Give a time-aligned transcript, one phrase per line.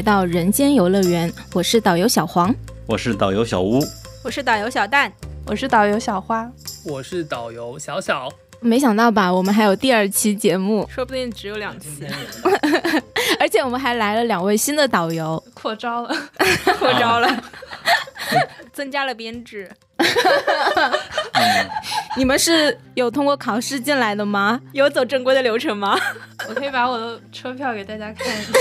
[0.00, 2.54] 迎来到人间游乐园，我是导游小黄，
[2.86, 3.84] 我是导游小屋，
[4.24, 5.12] 我是导游小蛋，
[5.44, 6.50] 我是导游小花，
[6.86, 8.26] 我是导游小小。
[8.60, 12.06] 没想到吧，我们还有第二期节目，说不定只有两期，
[13.38, 16.16] 而且我们还来了两位新的导游，扩招了，
[16.78, 17.44] 扩招了，
[18.72, 19.70] 增加了编制。
[22.16, 24.60] 你们是有通过考试进来的吗？
[24.72, 25.96] 有走正规的流程吗？
[26.48, 28.52] 我可以把我的车票给大家看一下。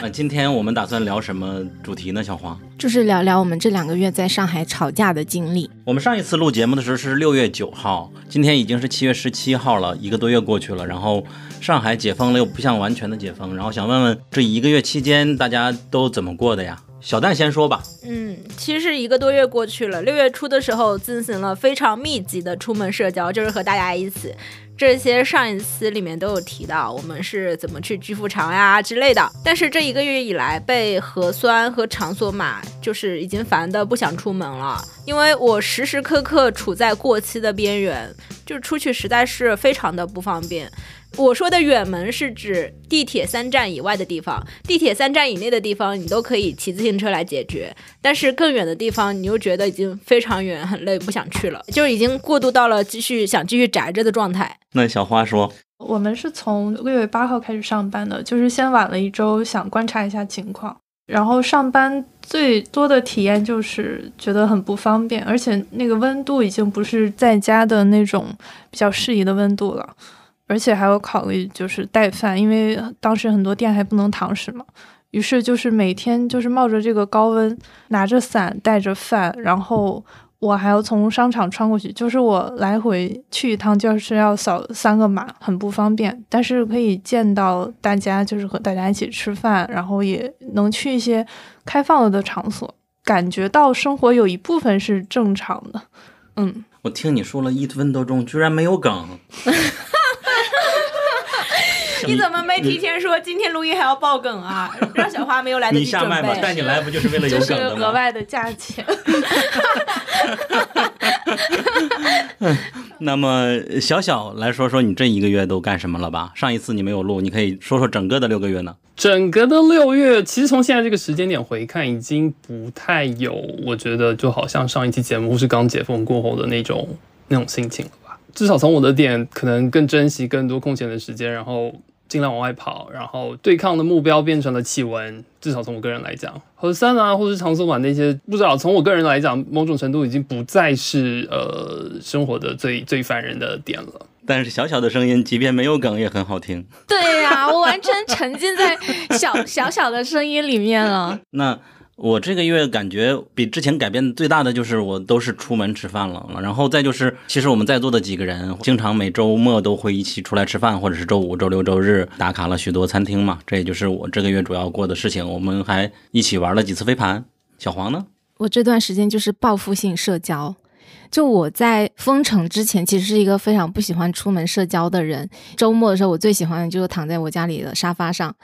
[0.00, 2.24] 那 今天我们打算聊什么主题呢？
[2.24, 5.70] 小黄，就是聊聊我们这两个月在上海吵架的经历。
[5.84, 10.86] 我们上一次录节目的时候是六月九号，今天已经是七月十七号了，一个多月过去了。
[10.86, 11.24] 然后
[11.60, 13.54] 上海解封了，又不像完全的解封。
[13.54, 16.78] 然后想问问，这一个月期间大家都怎么过的呀？
[17.06, 17.80] 小蛋先说吧。
[18.02, 24.34] 嗯，其实一个多月过去了，六月初的时候进行了非常密集的出门社交，就是和大家一起。
[24.76, 29.30] 这些上一期里面都有提到，我们是怎么去居富长呀之类的。
[29.44, 38.12] 但是这一个月以来，被核酸和场所码就是已经烦的不想出门了，因为我时时刻刻处在过期的边缘，
[38.44, 40.68] 就出去实在是非常的不方便。
[41.16, 54.58] 我说的远门是指地铁三站以外的地方，地铁三站以内的地方你都可以骑自行车来解决，但是更远的地方你又觉得已经非常远，很累，不想去了，就已经过渡到了继续想继续宅着的状态。
[54.72, 60.76] 那小花说，我们是从六月八号开始上班的，就是先晚了一周，想观察一下情况。
[61.06, 68.26] 然后上班最多的体验就是觉得很不方便，而且那个温度已经不是在家的那种
[68.70, 69.96] 比较适宜的温度了。
[70.46, 74.64] 而且还有考虑就是带饭，因为当时很多店还不能堂食嘛。
[75.12, 77.56] 于是就是每天就是冒着这个高温，
[77.88, 80.04] 拿着伞带着饭，然后
[80.40, 86.24] 我还要从商场穿过去，就是我来回去一趟就是要扫三个码，很不方便。
[86.28, 91.26] 但是可以见到大家，就是和大家一起吃饭，然后也能去一些
[91.64, 95.80] 开放了的场所，感觉到生活有一部分是正常的。
[96.36, 99.08] 嗯，我听你说了一分多钟，居然没有梗。
[102.06, 104.74] 你怎么没提前说今天录音还要爆梗啊？
[104.94, 106.06] 让小花没有来得及准备。
[106.06, 107.86] 你下麦吧，带你来不就是为了有梗的吗？
[107.86, 108.84] 额外的价钱。
[112.98, 113.46] 那么
[113.80, 116.32] 小小来说说你这一个月都干什么了吧？
[116.34, 118.74] 上一次你没有录，你可以说说整个的六个月呢？
[118.96, 123.34] 整个的六月，其实从现在这个时间点回看，已经不太有，
[123.66, 126.88] 我觉得就好像上一期节目是刚解封过后的那种
[127.28, 128.18] 那种心情了吧。
[128.34, 131.74] 至少从我的点，可能更珍惜更多空闲的时间，然后。
[132.08, 135.24] 尽量往外跑，然后对抗的目标变成了气温。
[135.40, 144.06] 至少从我个人来讲，核三啊，或是长松板那些，不知道从我个人来讲，某种程度已经不再是呃生活的最最烦人的点了。
[144.26, 146.66] 但是小小的声音，即便没有梗， 也很好听。
[146.88, 148.76] 对呀，我完全沉浸在
[149.16, 151.20] 小小小的声音里面了。
[151.30, 151.58] 那。
[151.96, 165.26] 我这个月感觉比之前改变最大的就是我都是出门吃饭了，然后再就是，其实我们在座的几个人经常每周末都会一起出来吃饭，或者是周五、周六、周日打卡了许多餐厅嘛，这也就是我这个月主要过的事情。
[165.26, 167.24] 我们还一起玩了几次飞盘。
[167.58, 168.04] 小黄呢？
[168.36, 170.54] 我这段时间就是报复性社交。
[171.10, 175.28] 就我在封城之前，其实是一个非常不喜欢出门社交的人。
[175.56, 178.34] 周末的时候，我最喜欢的就是躺在我家里的沙发上，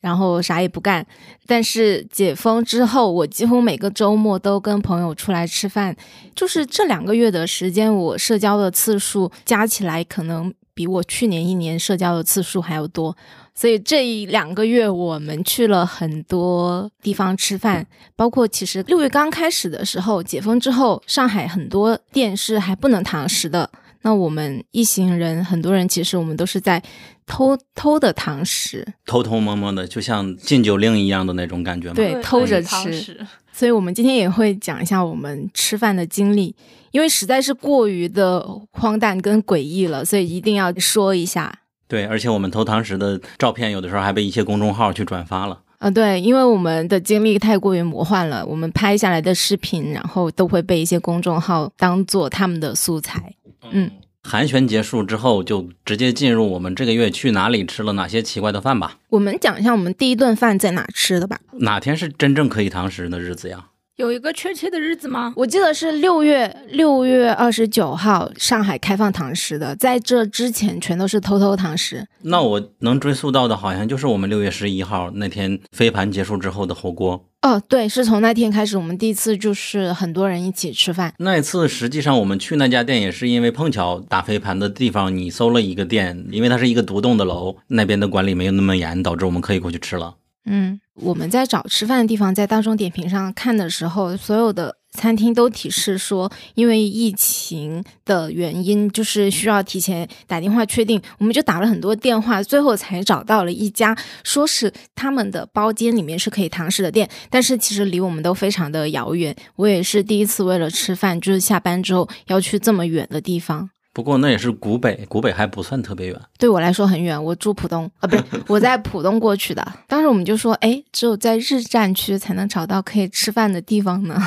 [0.00, 1.06] 然后啥也不干。
[1.46, 5.94] 但是解封之后，我几乎每个周末都跟朋友出来吃饭。
[6.34, 13.16] 就是这两个月的时间，我社交的次数加起来，可能比我去年一年社交的次数还要多。
[13.54, 23.70] 所以这一两个月，我们去了很多地方吃饭，包括其实六月刚开始的时候，解封之后，上海很多店是还不能堂食的。
[24.04, 26.82] 那我们一行人，很多人其实我们都是在
[27.24, 31.94] 偷偷的堂食，偷偷摸摸的，就像禁酒令一样的那种感觉吗？
[31.94, 33.24] 对，偷着吃。
[33.52, 36.56] 所以我们今天也会讲一下我们吃饭的经历，
[36.90, 41.60] 因为实在是过于的荒诞跟诡异了，所以一定要说一下。
[41.92, 45.60] 对，而且我们投堂食的照片，有的时候还被一些公众号去转发了。
[45.76, 53.34] 啊，对，因为我们的经历太过于魔幻了，我们拍下来的视频，然后都会被一些公众号当做他们的素材。
[53.72, 53.90] 嗯，
[54.22, 58.96] 寒暄结束之后，就直接进入我们这个月去哪里吃了哪些奇怪的饭吧。
[59.10, 61.38] 我们讲一下我们第一顿饭在哪吃的吧。
[61.58, 63.66] 哪天是真正可以堂食的日子呀？
[64.02, 65.32] 有一个确切的日子吗？
[65.36, 72.04] 我记得是六月六月二十九号，上海开放堂食的，在这之前全都是偷偷堂食。
[72.22, 77.24] 那我能追溯到的，好像就是我们六月十一号那天飞盘结束之后的火锅。
[77.42, 81.14] 哦，对，是从那天开始，我们第一次就是很多人一起吃饭。
[81.18, 90.16] 那一次实际上我们去那家店也是因为碰巧打飞盘的地方你搜了一个店，因为它是一个独栋的楼，那边的管理没有那么严，导致我们可以过去吃了。
[90.44, 101.00] 嗯，我们在找吃饭的地方，在大众点评上看的时候，所有的餐厅都提示说，因为疫情的原因，就是需要提前打电话确定。
[101.18, 109.34] 我们就打了很多电话，最后才找到了一家，说是他们的包间里面是可以堂食的店，但是其实离我们都非常的遥远。
[109.54, 113.70] 我也是第一次为了吃饭，就是下班之后要去这么远的地方。
[113.94, 116.20] 不过那也是古北，古北还不算特别远。
[116.38, 119.62] 对我来说很远，我住浦东啊，不是我在浦东过去的。
[119.86, 124.18] 当时我们就说，哎，只有在日战区才能找到可以吃饭的地方呢。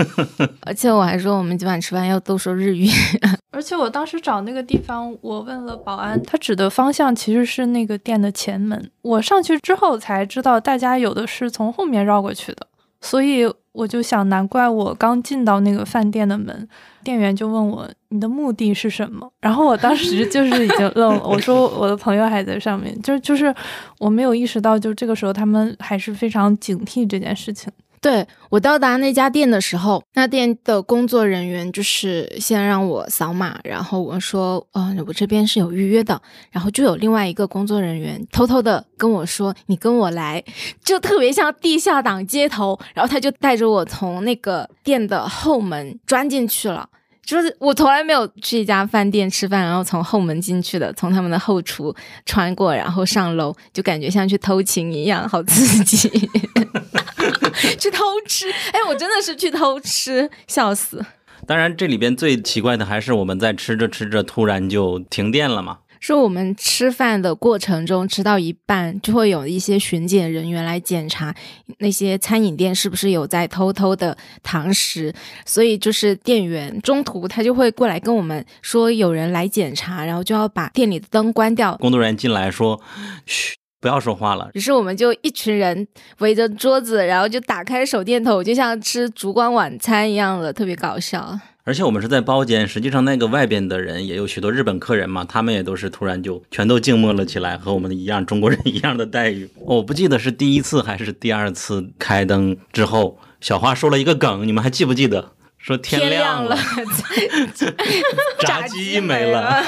[0.64, 2.88] 而且我还说，我们今晚吃饭要都说日语。
[3.52, 8.90] 而且我当时找那个地方，我问了保安，他指的方向其实是那个店的前门。
[9.02, 12.66] 我上去之后才知道，大家有的是从后面绕过去的。
[13.02, 16.68] 所以我就想，难怪我刚进到那个饭店的门，
[17.02, 19.30] 店员就问我你的目的是什么。
[19.40, 23.54] 然后我当时就 是已经愣了，我说我的朋友还在上面，就就是
[23.98, 27.72] 我没有意识到，就这个时候他们还是非常警惕这件事情。
[28.02, 36.20] 对我到达那家店的时候，那店的工作人员就是先让我扫码，然后我说，嗯、我这边是有预约的，
[36.50, 40.42] 然后就有另外一个工作人员偷偷的跟我说，你跟我来，
[40.84, 46.88] 就特别像地下党接头，然后他就带着我从那个店的后门钻进去了。
[47.24, 51.94] 就是我从来没有去一家饭店吃饭，然后从后门进去的，从他们的后厨
[52.26, 56.08] 穿过，然后上楼，就感觉像去偷情一样，好刺激。
[57.78, 61.04] 去偷吃，哎，我真的是去偷吃，笑死！
[61.46, 65.78] 当然，这里边最奇怪的还是我们在吃着吃着突然就停电了嘛。
[66.02, 71.32] 说我们吃饭的过程中，吃到一半就会有一些巡检人员来检查
[71.78, 75.14] 那些餐饮店是不是有在偷偷的堂食，
[75.46, 81.76] 所以就是店员中途他就会过来跟我们说有人来检查，然后就要把店里的灯关掉。
[81.76, 82.80] 工作人员进来说
[83.24, 84.50] ：“嘘，不要说话了。
[84.54, 85.86] 于是我们就一群人
[86.18, 99.48] 围着桌子，然后就打开手电筒，就像吃烛光晚餐一样的，特别搞笑。”而且我们是在包间，实际上那个外边的人也有许多日本客人嘛，他们也都是突然就全都静默了起来，和我们一样中国人一样的待遇。
[99.64, 105.32] 我不记得是第一次还是第二次开灯之后，小花说了一个梗，你们还记不记得？
[105.56, 106.58] 说天亮了，
[108.44, 109.62] 炸鸡没了。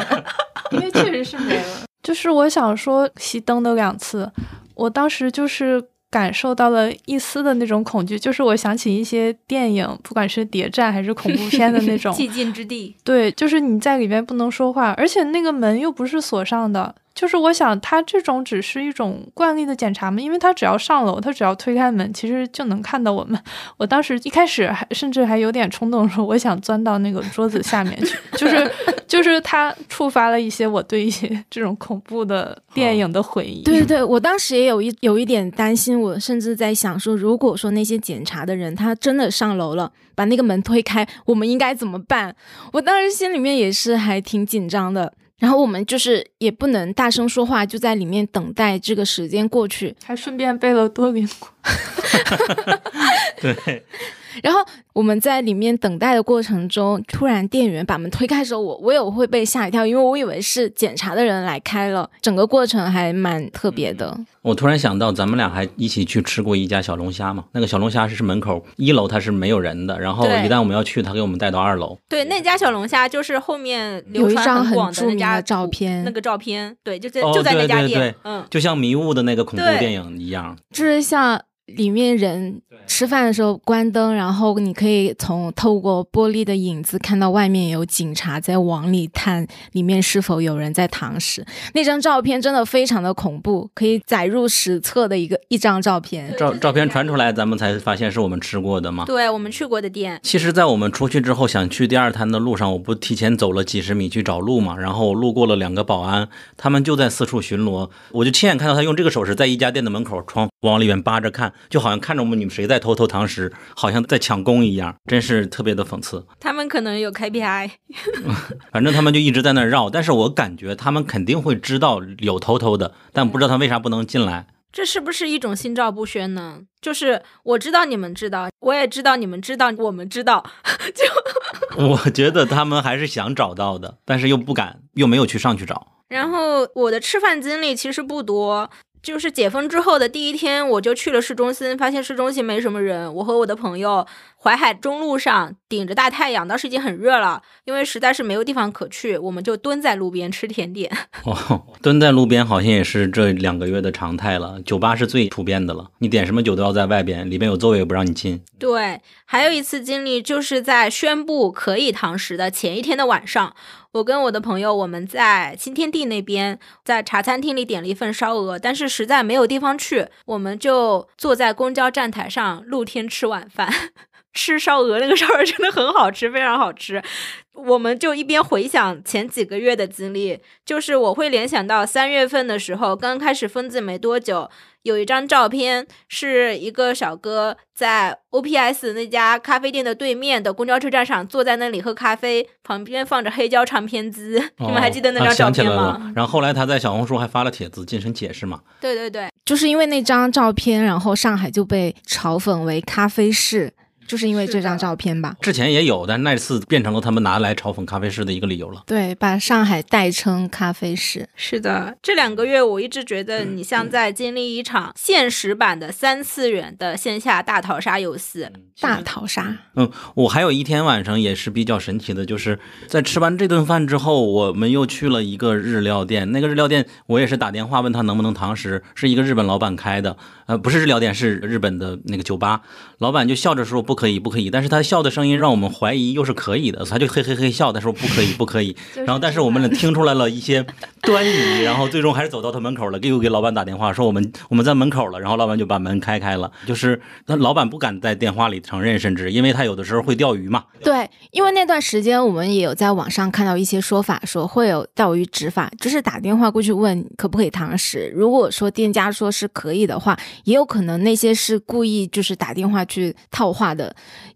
[0.72, 1.64] 因为确实是没了。
[2.02, 4.30] 就是我想说，熄灯的两次，
[4.74, 5.82] 我当时就是
[6.12, 12.94] 感受到了一丝的那种恐惧，就是我想起一些电影，不管是谍战还是恐怖片的那种， 寂静之地。
[13.02, 16.94] 对，就是你在里面不能说话，而且那个门又不是锁上的。
[17.14, 23.38] 就是我想，他这种只是一种惯例的检查嘛，因为他只要上楼，他只要推开门，其实就能看到我们。
[23.76, 28.70] 我当时一开始还甚至还有点冲动，说我想钻到那个桌子下面去，就是
[29.06, 33.62] 就是他触发了一些我对一些这种恐怖的电影的回忆。
[33.62, 42.34] 对对对，我当时也有一有一点担心，我甚至在想说，如果说那些检查的人他真的上楼了，把那个门推开，我们应该怎么办？
[42.72, 45.12] 我当时心里面也是还挺紧张的。
[45.42, 51.48] 然后我们就是也不能大声说话，就在里面等待这个时间过去，还顺便背了多邻国。
[53.42, 53.84] 对，
[54.40, 64.18] 然后我们在里面等待的过程中，突然店员把门推开的时候，我我也会被吓一跳，因为我以为是检查的人来开了，整个过程还蛮特别的。
[64.42, 67.44] 我突然想到，咱们俩还一起去吃过一家小龙虾嘛？
[67.52, 71.96] 那个小龙虾是门口一楼它是没有人的，然后一旦我们要去，他给我们带到二楼。
[72.08, 80.56] 对，那家小龙虾就是后面流有一张传很广很著名的那家的照片那个照片，对，就在哦就在那对对家店对，嗯，就像迷雾的那个恐怖电影一样。
[80.70, 81.40] 就是像
[81.76, 91.44] 里面人吃饭的时候关灯，然后你可以从透过玻璃的影子看到外面有警察在往里探，里面是否有人在堂食。
[91.74, 96.34] 那张照片真的非常的恐怖，可以载入史册的一个一张照片。
[96.36, 99.04] 照照片传出来，咱们才发现是我们吃过的吗。
[99.06, 116.26] 对我们去过的店，其实，在我们出去之后，想去第二摊的路上，我不提前走了几十米去找路嘛，然后我路过了两个保安，他们就在四处巡逻，我就亲眼看到他用这个手势在一家店的门口窗往里面扒着看，就好像看着我们你们谁在偷偷堂食，好像在抢功一样，真是特别的讽刺。
[116.40, 117.70] 他们可能有 KPI，
[118.72, 124.46] 反正他们就一直在那儿绕，但是我感觉他们肯定会知道有偷偷的，但不知道他为啥不能进来。
[124.72, 126.60] 这是不是一种心照不宣呢？
[126.80, 130.42] 就是我知道你们知道，我也知道你们知道，我们知道，
[131.76, 135.88] 就我觉得他们还是想找到的，但是又不敢，又没有去上去找。
[136.08, 138.70] 然后我的吃饭经历其实不多。
[139.02, 143.12] 就是解封之后的第一天，我就去了市中心，发现市中心没什么人。
[143.12, 144.06] 我和我的朋友
[144.42, 150.90] 淮海中路上顶着大太阳，当时已经很热了，因为实在是没有地方可去，我们就蹲在路边吃甜点。
[151.22, 154.60] 哦，蹲在路边好像也是这两个月的常态了。
[154.62, 158.42] 酒吧是最普遍的了，你点什么酒都要在外边，里边有座位也不让你进。
[158.58, 163.54] 对，还有一次经历就是在宣布可以堂食的前一天的晚上。
[163.92, 173.70] 我跟我的朋友，我们在新天地那边，在茶餐厅里点了一份烧鹅，但是实在没有地方去，我们就坐在公交站台上露天吃晚饭，
[174.32, 174.98] 吃烧鹅。
[174.98, 177.02] 那个烧鹅真的很好吃，非常好吃。
[177.54, 184.48] 我们就一边回想前几个月的经历，就是我会联想到三月份的时候，刚开始封禁没多久。
[184.82, 194.42] 有一张照片，是一个小哥在 O P S 那家咖啡店的对面的公交车站上，坐在那里喝咖啡，旁边放着黑胶唱片机。
[194.56, 196.12] 你们还记得那张照片吗？
[196.16, 198.60] 然后后来他在小红书还发了帖子进行解释嘛？
[198.80, 203.72] 对对对，就是因为那张照片，然后上海就被嘲讽为咖啡市。
[204.12, 208.82] 就是因为这张照片吧，之前也有，但那次变成了他们拿来嘲讽咖啡师的一个理由了。
[208.86, 211.26] 对，把上海代称咖啡师。
[211.34, 218.46] 是的，这两个月我一直觉得你像在经历一场现实版的三次元的线下大逃杀游戏。
[218.78, 219.56] 大逃杀。
[219.76, 226.30] 嗯，我还有一天晚上也是比较神奇的，就是在吃完这顿饭之后，我们又去了一个日料店。
[226.32, 230.18] 那个日料店我也是打电话问他能不能堂食，是一个日本老板开的。
[230.44, 232.60] 呃，不是日料店，是日本的那个酒吧。
[232.98, 234.01] 老板就笑着说不。
[234.01, 234.50] 可以不可以？
[234.50, 238.76] 但是他笑的声音让我们怀疑又是可以的，他就嘿嘿嘿笑，他说不可以不可以。
[239.04, 240.64] 然后但是我们听出来了一些
[241.02, 246.50] 端倪，然后最终还是走到他门口了，又给老板打电话说我们我们在门口了，然后老板就把门开开了。
[246.66, 250.64] 就是那老板不敢在电话里承认，甚至因为他有的时候会钓鱼嘛。
[250.82, 258.12] 对，因为那段时间我们也有在网上看到一些说法，说会有钓鱼执法，就是打电话过去问可不可以堂食。
[258.14, 263.81] 如果说店家说是可以的话，也有可能那些是故意就是打电话去套话的。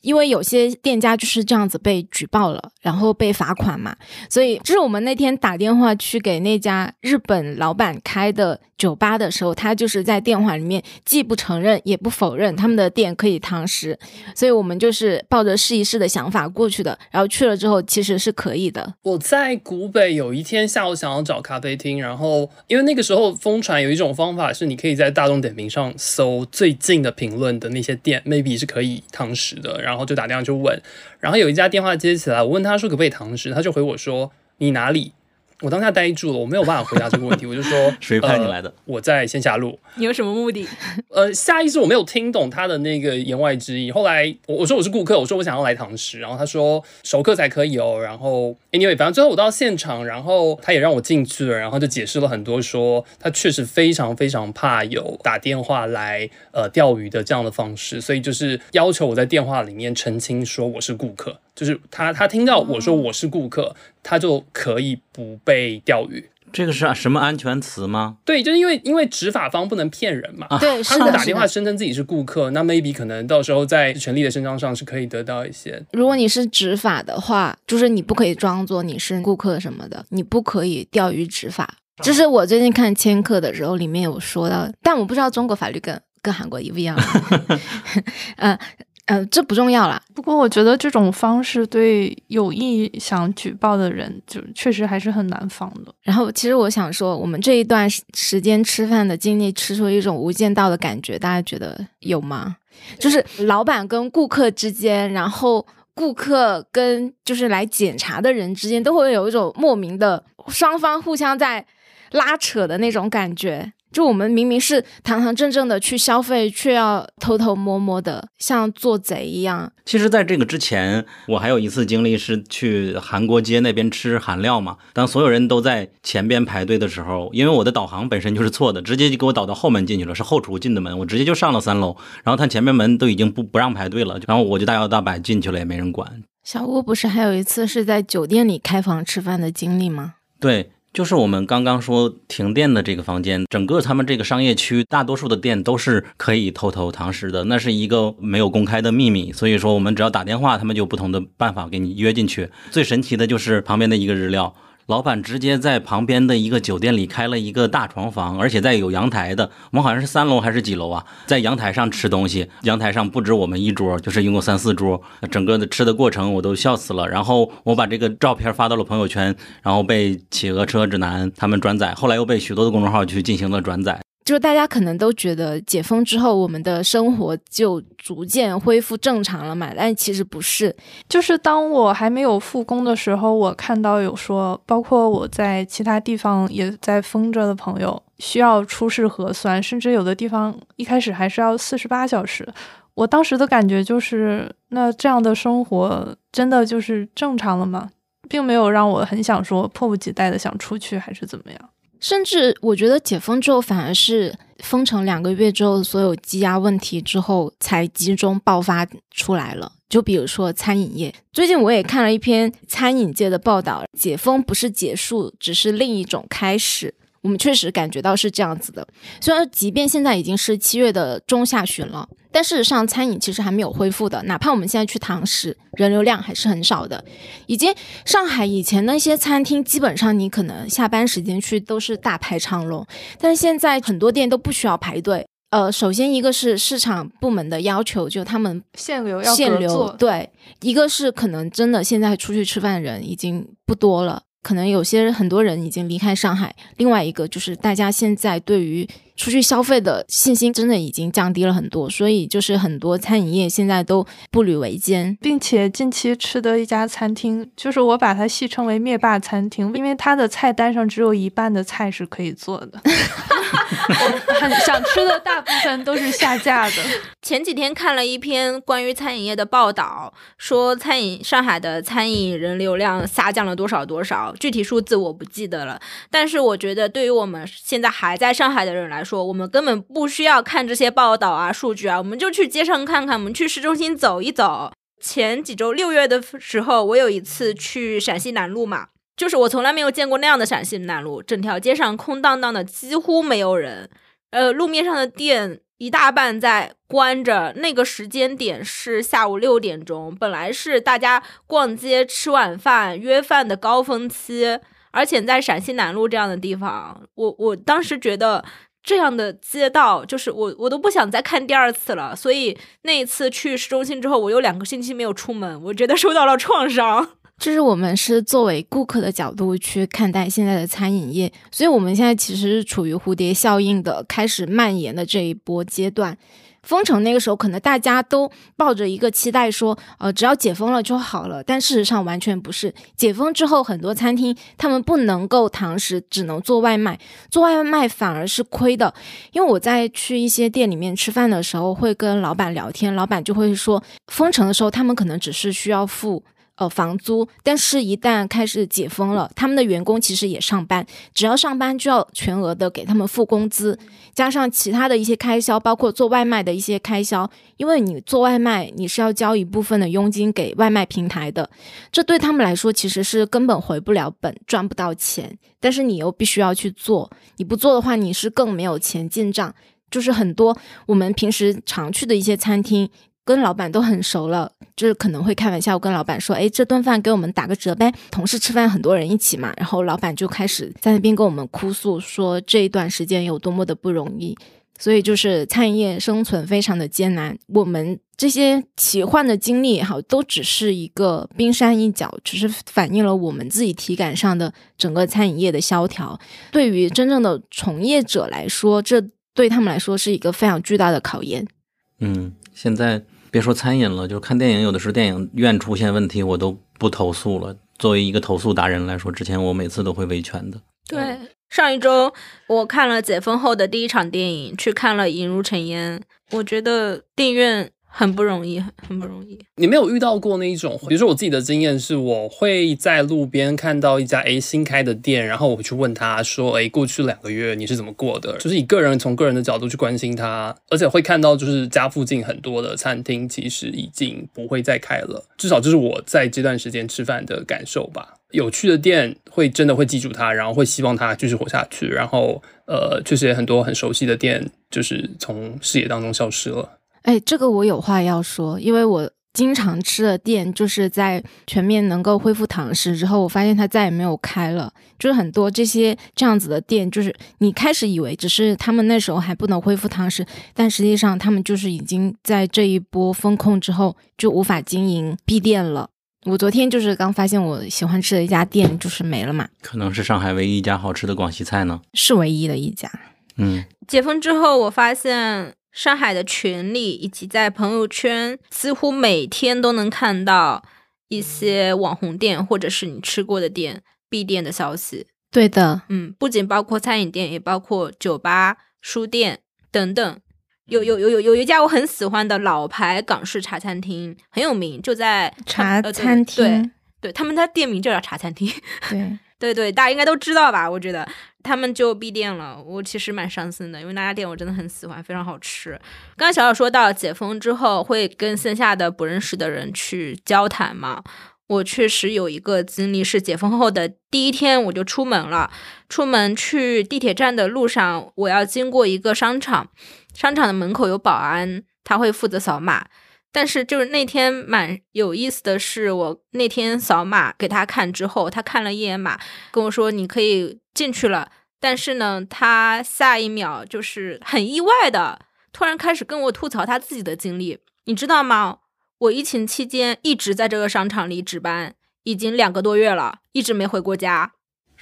[0.00, 3.96] 因为有些店家就是这样子被举报了，然后被罚款嘛，
[4.30, 13.98] 所以就是我们那天打电话去给那家日本老板开的酒吧的时候，他就是在电话里面既不承认也不否认他们的店可以堂食，
[14.34, 18.94] 所以我们就是抱着试一试的想法过去的，然后去了之后其实是可以的。
[19.02, 29.80] 我在古北有一天下午想要找咖啡厅，然后因为那个时候疯传有一种方法是你可以在大众点评上搜最近的评论的那些店，maybe 是可以堂是的。
[29.82, 30.82] 然后就打电话去问，
[31.20, 35.12] 然后有一家电话接起来，我问他说可不可以堂食，他就回我说你哪里？
[35.62, 38.72] 我当下呆住了，我没有办法回答这个问题，我就说 谁派你来的？
[38.84, 39.78] 我在线下路。
[39.94, 40.66] 你有什么目的？
[41.08, 43.90] 呃，下意识我没有听懂他的那个言外之意。
[43.90, 47.98] 后来我我说我是顾客，我说我想要来堂食，然后他说熟客才可以哦。
[47.98, 61.38] 然后 anyway，反正最后我到现场，然后他也让我进去了，然后就解释了很多，说他确实非常非常怕有打电话来呃钓鱼的这样的方式，所以就是要求我在电话里面澄清说我是顾客。
[61.56, 66.28] 就是他，他听到我说我是顾客，他就可以不被钓鱼。
[66.52, 68.18] 这个是什么安全词吗？
[68.24, 70.46] 对，就是因为因为执法方不能骗人嘛。
[70.58, 75.82] 对，他们打电话声称自己是顾客，那 maybe 可能到时候在权利的伸张上是可以得到一些。
[75.92, 81.76] 如果你是执法的话，就是你不可以装作你是顾客什么的，你不可以钓鱼执法。
[82.02, 86.96] 这是我最近看千客的时候里面有说到，但我不知道中国法律跟跟韩国一不一样。
[88.36, 88.56] 嗯。
[89.06, 90.02] 嗯，这不重要啦。
[90.14, 95.94] 不过我觉得这种方式对有意想举报的人，就确实还是很难防的。
[96.02, 102.56] 然后，其实我想说，我们这一段时间吃饭的经历，吃出一种无间道的感觉，大家觉得有吗？
[102.98, 111.64] 就是老板跟顾客之间，然后顾客跟就是来检查的人之间，都会有一种莫名的双方互相在
[112.10, 113.72] 拉扯的那种感觉。
[113.96, 119.72] 就我们明明是堂堂正正的去消费，却要偷偷摸摸的像做贼一样。
[119.86, 124.76] 其实，在这个之前，我还有一次经历是去韩国街那边吃韩料嘛。
[124.92, 131.96] 当所有人都在前边排队的时候，因为我的导航本身就是错的，直接就给我导到后门进去了，是后厨进的门，我直接就上了三楼。
[132.22, 136.22] 然后他前面门都已经不不让排队了，然后我就大摇大摆进去了，也没人管。
[136.44, 140.16] 小吴不是还有一次是在酒店里开房吃饭的经历吗？
[140.38, 140.72] 对。
[140.96, 149.30] 就是我们刚刚说停电的这个房间，整个他们这个商业区大多数的店都是可以偷偷堂食的，那是一个没有公开的秘密。
[149.30, 152.48] 所以说，我们只要打电话，他们就不同的办法给你约进去。
[152.70, 154.54] 最神奇的就是旁边的一个日料，
[154.86, 159.50] 老板直接在旁边的一个酒店里开了一个大床房，而且在有阳台的。
[159.72, 161.04] 我们好像是三楼还是几楼啊？
[161.26, 165.02] 在阳台上吃东西，阳台上不止我们一桌，就是一共三四桌。
[165.28, 167.08] 整个的吃的过程我都笑死了。
[167.08, 174.05] 然后我把这个照片发到了朋友圈，然后被企鹅车指南他们转载，后来又被许多的公众号去进行了转载。
[174.26, 180.74] 就大家可能都觉得解封之后，我们的生活就逐渐恢复正常了嘛，但其实不是。
[181.08, 192.52] 就是当我还没有复工的时候，我看到有说，包括我在其他地方也在封着的朋友，需要出示核酸，甚至有的地方一开始还是要四十八小时。
[192.94, 197.88] 我当时的感觉就是，那这样的生活真的就是正常了吗？
[198.28, 201.60] 并没有让我很想说迫不及待的想出去，还是怎么样。
[202.08, 209.72] 甚至我觉得解封之后，反而是封城两个月之后，所有积压问题之后才集中爆发出来了。
[209.88, 216.94] 就比如说餐饮业，最近我也看了一篇餐饮界的报道，解封不是结束，只是另一种开始。
[217.26, 218.86] 我们确实感觉到是这样子的。
[219.20, 222.08] 虽然即便现在已经是七月的中下旬了。
[222.30, 224.22] 但事实上，餐饮其实还没有恢复的。
[224.24, 227.02] 哪怕我们现在去堂食，人流量还是很少的。
[227.46, 232.86] 已经上海以前那些餐厅，基本上你可能下班时间去都是大排长龙，
[233.18, 235.26] 但是现在很多店都不需要排队。
[235.48, 240.28] 呃，首先一个是市场部门的要求，就他们限流要限流，对；
[240.60, 246.54] 一个是可能真的现在出去吃饭的人已经不多了，可能有些很多人已经离开上海。
[246.76, 262.80] 另外一个就是大家现在对于出去消费的信心真的已经降低了很多，所以就是很多餐饮业现在都步履维艰，并且近期吃的一家餐厅，就是我把它戏称为灭霸餐厅，因为它的菜单上只有一半的菜是可以做的。
[264.40, 266.74] 很想吃的大部分都是下架的。
[267.22, 275.80] 前几天看了一篇关于餐饮业的报道，说餐饮上海的餐饮人流量下降了多少多少，具体数字我不记得了。
[276.10, 284.72] 但是我觉得对于我们现在还在上海的人来说，我们根本不需要看这些报道啊、数据啊，我们就去街上看看，我们去市中心走一走。
[285.00, 288.88] 前几周六月的时候，我有一次去陕西南路嘛。
[289.16, 293.88] 就是我从来没有见过那样的陕西南路，整条街上空荡荡的，几乎没有人。
[294.30, 297.54] 呃，路面上的店一大半在关着。
[297.56, 304.58] 那个时间点是下午六点钟，本来是大家逛街、吃晚饭、约饭的高峰期。
[304.90, 308.42] 而且在陕西南路这样的地方，我我当时觉得
[308.86, 312.14] 这样的街道，就是我我都不想再看第二次了。
[312.14, 317.06] 所以那一次去市中心之后，我有两个星期没有出门，我觉得受到了创伤。
[317.36, 326.16] 就是我们是作为顾客的角度去看待现在的餐饮业，所以我们现在其实是处于蝴蝶效应的开始蔓延的这一波阶段。
[326.66, 331.40] 封城那个时候，可能大家都抱着一个期待，说，呃，只要解封了就好了。
[331.42, 332.74] 但事实上完全不是。
[332.96, 336.98] 解封之后，很多餐厅他们不能够堂食，只能做外卖。
[337.30, 338.92] 做外卖反而是亏的，
[339.30, 346.24] 因为我在去一些店里面吃饭的时候，会跟老板聊天，老板就会说，封城的时候他们可能只是需要付。
[346.56, 353.78] 呃，房租，但是一旦开始解封了，他们的员工其实也上班，只要上班就要全额的给他们付工资，
[354.14, 361.50] 加上其他的一些开销，包括做外卖的一些开销，因为你做外卖你是要交一部分的佣金给外卖平台的，
[361.92, 369.54] 这对他们来说其实是根本回不了本，赚不到钱，但是你又必须要去做，你不做的话，你是更没有钱进账，
[369.90, 372.88] 就是很多我们平时常去的一些餐厅。
[373.26, 384.38] 跟老板都很熟了，就是可能会开玩笑跟老板说：“哎，这顿饭给我们打个折呗。”同事吃饭很多人一起嘛，然后老板就开始在那边跟我们哭诉说这一段时间有多么的不容易。
[384.78, 387.36] 所以就是餐饮业生存非常的艰难。
[387.46, 396.16] 我们这些奇幻的经历也好，都只是一个冰山一角，只是反映了我们自己体感上的整个餐饮业的萧条。
[396.52, 399.02] 对于真正的从业者来说，这
[399.34, 401.44] 对他们来说是一个非常巨大的考验。
[401.98, 403.02] 嗯，现在。
[403.36, 407.54] 别说餐饮了，就是看电影，有的时候电影院出现问题，我都不投诉了。
[407.78, 410.58] 作为一个投诉达人来说，之前我每次都会维权的。
[410.88, 411.18] 对，
[411.50, 412.10] 上一周
[412.46, 415.98] 我看了解封后的第一场电影，去看了《引入尘烟》，
[416.30, 417.70] 我觉得电影院。
[417.98, 419.38] 很不容易，很不容易。
[419.56, 428.36] 你没有遇到过那一种，比如说我自己的经验是，我会在路边看到一家诶新开的店，然后我去问他说，诶，过去两个月你是怎么过的？
[428.36, 438.12] 就是以个人从个人的角度去关心他，而且会看到就是家附近很多的餐厅其实已经不会再开了，至少这是我在这段时间吃饭的感受吧。
[438.32, 441.86] 有趣的店会真的会记住他，然后会希望他继续活下去。
[441.86, 446.68] 然后呃，确实也很多很熟悉的店就是从视野当中消失了。
[447.06, 454.72] 哎，这个我有话要说，因为我经常吃的店，就是在全面能够恢复堂食之后，我发现它再也没有开了。
[454.98, 465.88] 就是很多这些这样子的店，就是你开始以为只是他们那时候还不能恢复堂食，但实际上他们就是已经在这一波风控之后就无法经营闭店了。
[466.24, 471.80] 我昨天就是刚发现我喜欢吃的一家店就是没了嘛，可能是上海唯一一家好吃的广西菜呢。
[471.94, 472.90] 是唯一的一家。
[473.36, 480.64] 嗯，解封之后，我发现上海的群里以及在朋友圈，几乎每天都能看到
[481.08, 485.06] 一些网红店或者是你吃过的店闭店的消息。
[485.30, 490.18] 对的，嗯，不仅包括餐饮店，也包括酒吧、书店等等。
[490.64, 496.70] 有有有有有一家我很喜欢的老牌港式茶餐厅，很有名，就在茶餐厅对，
[497.02, 498.50] 对他们家店名就叫茶餐厅。
[498.88, 500.68] 对，对对，大家应该都知道吧？
[500.70, 501.06] 我觉得
[501.42, 505.72] 他们就闭店了，我其实蛮伤心的，因为那家店我真的很喜欢，非常好吃。
[506.16, 511.02] 刚刚小小说到解封之后会跟线下的不认识的人去交谈嘛，
[511.48, 515.50] 我确实有一个经历是解封后的第一天我就出门了，
[515.88, 519.68] 出门去地铁站的路上，我要经过一个商场，
[520.14, 522.86] 商场的门口有保安，他会负责扫码。
[523.36, 529.20] 但是就是那天蛮有意思的是，我那天扫码给他看之后，他看了一眼码，
[529.50, 531.30] 跟我说你可以进去了。
[531.60, 535.18] 但是呢，他下一秒就是很意外的，
[535.52, 537.58] 突然开始跟我吐槽他自己的经历。
[537.84, 538.60] 你知道吗？
[539.00, 544.32] 我疫情期间一直在这个商场里值班，已经两个多月了，一直没回过家。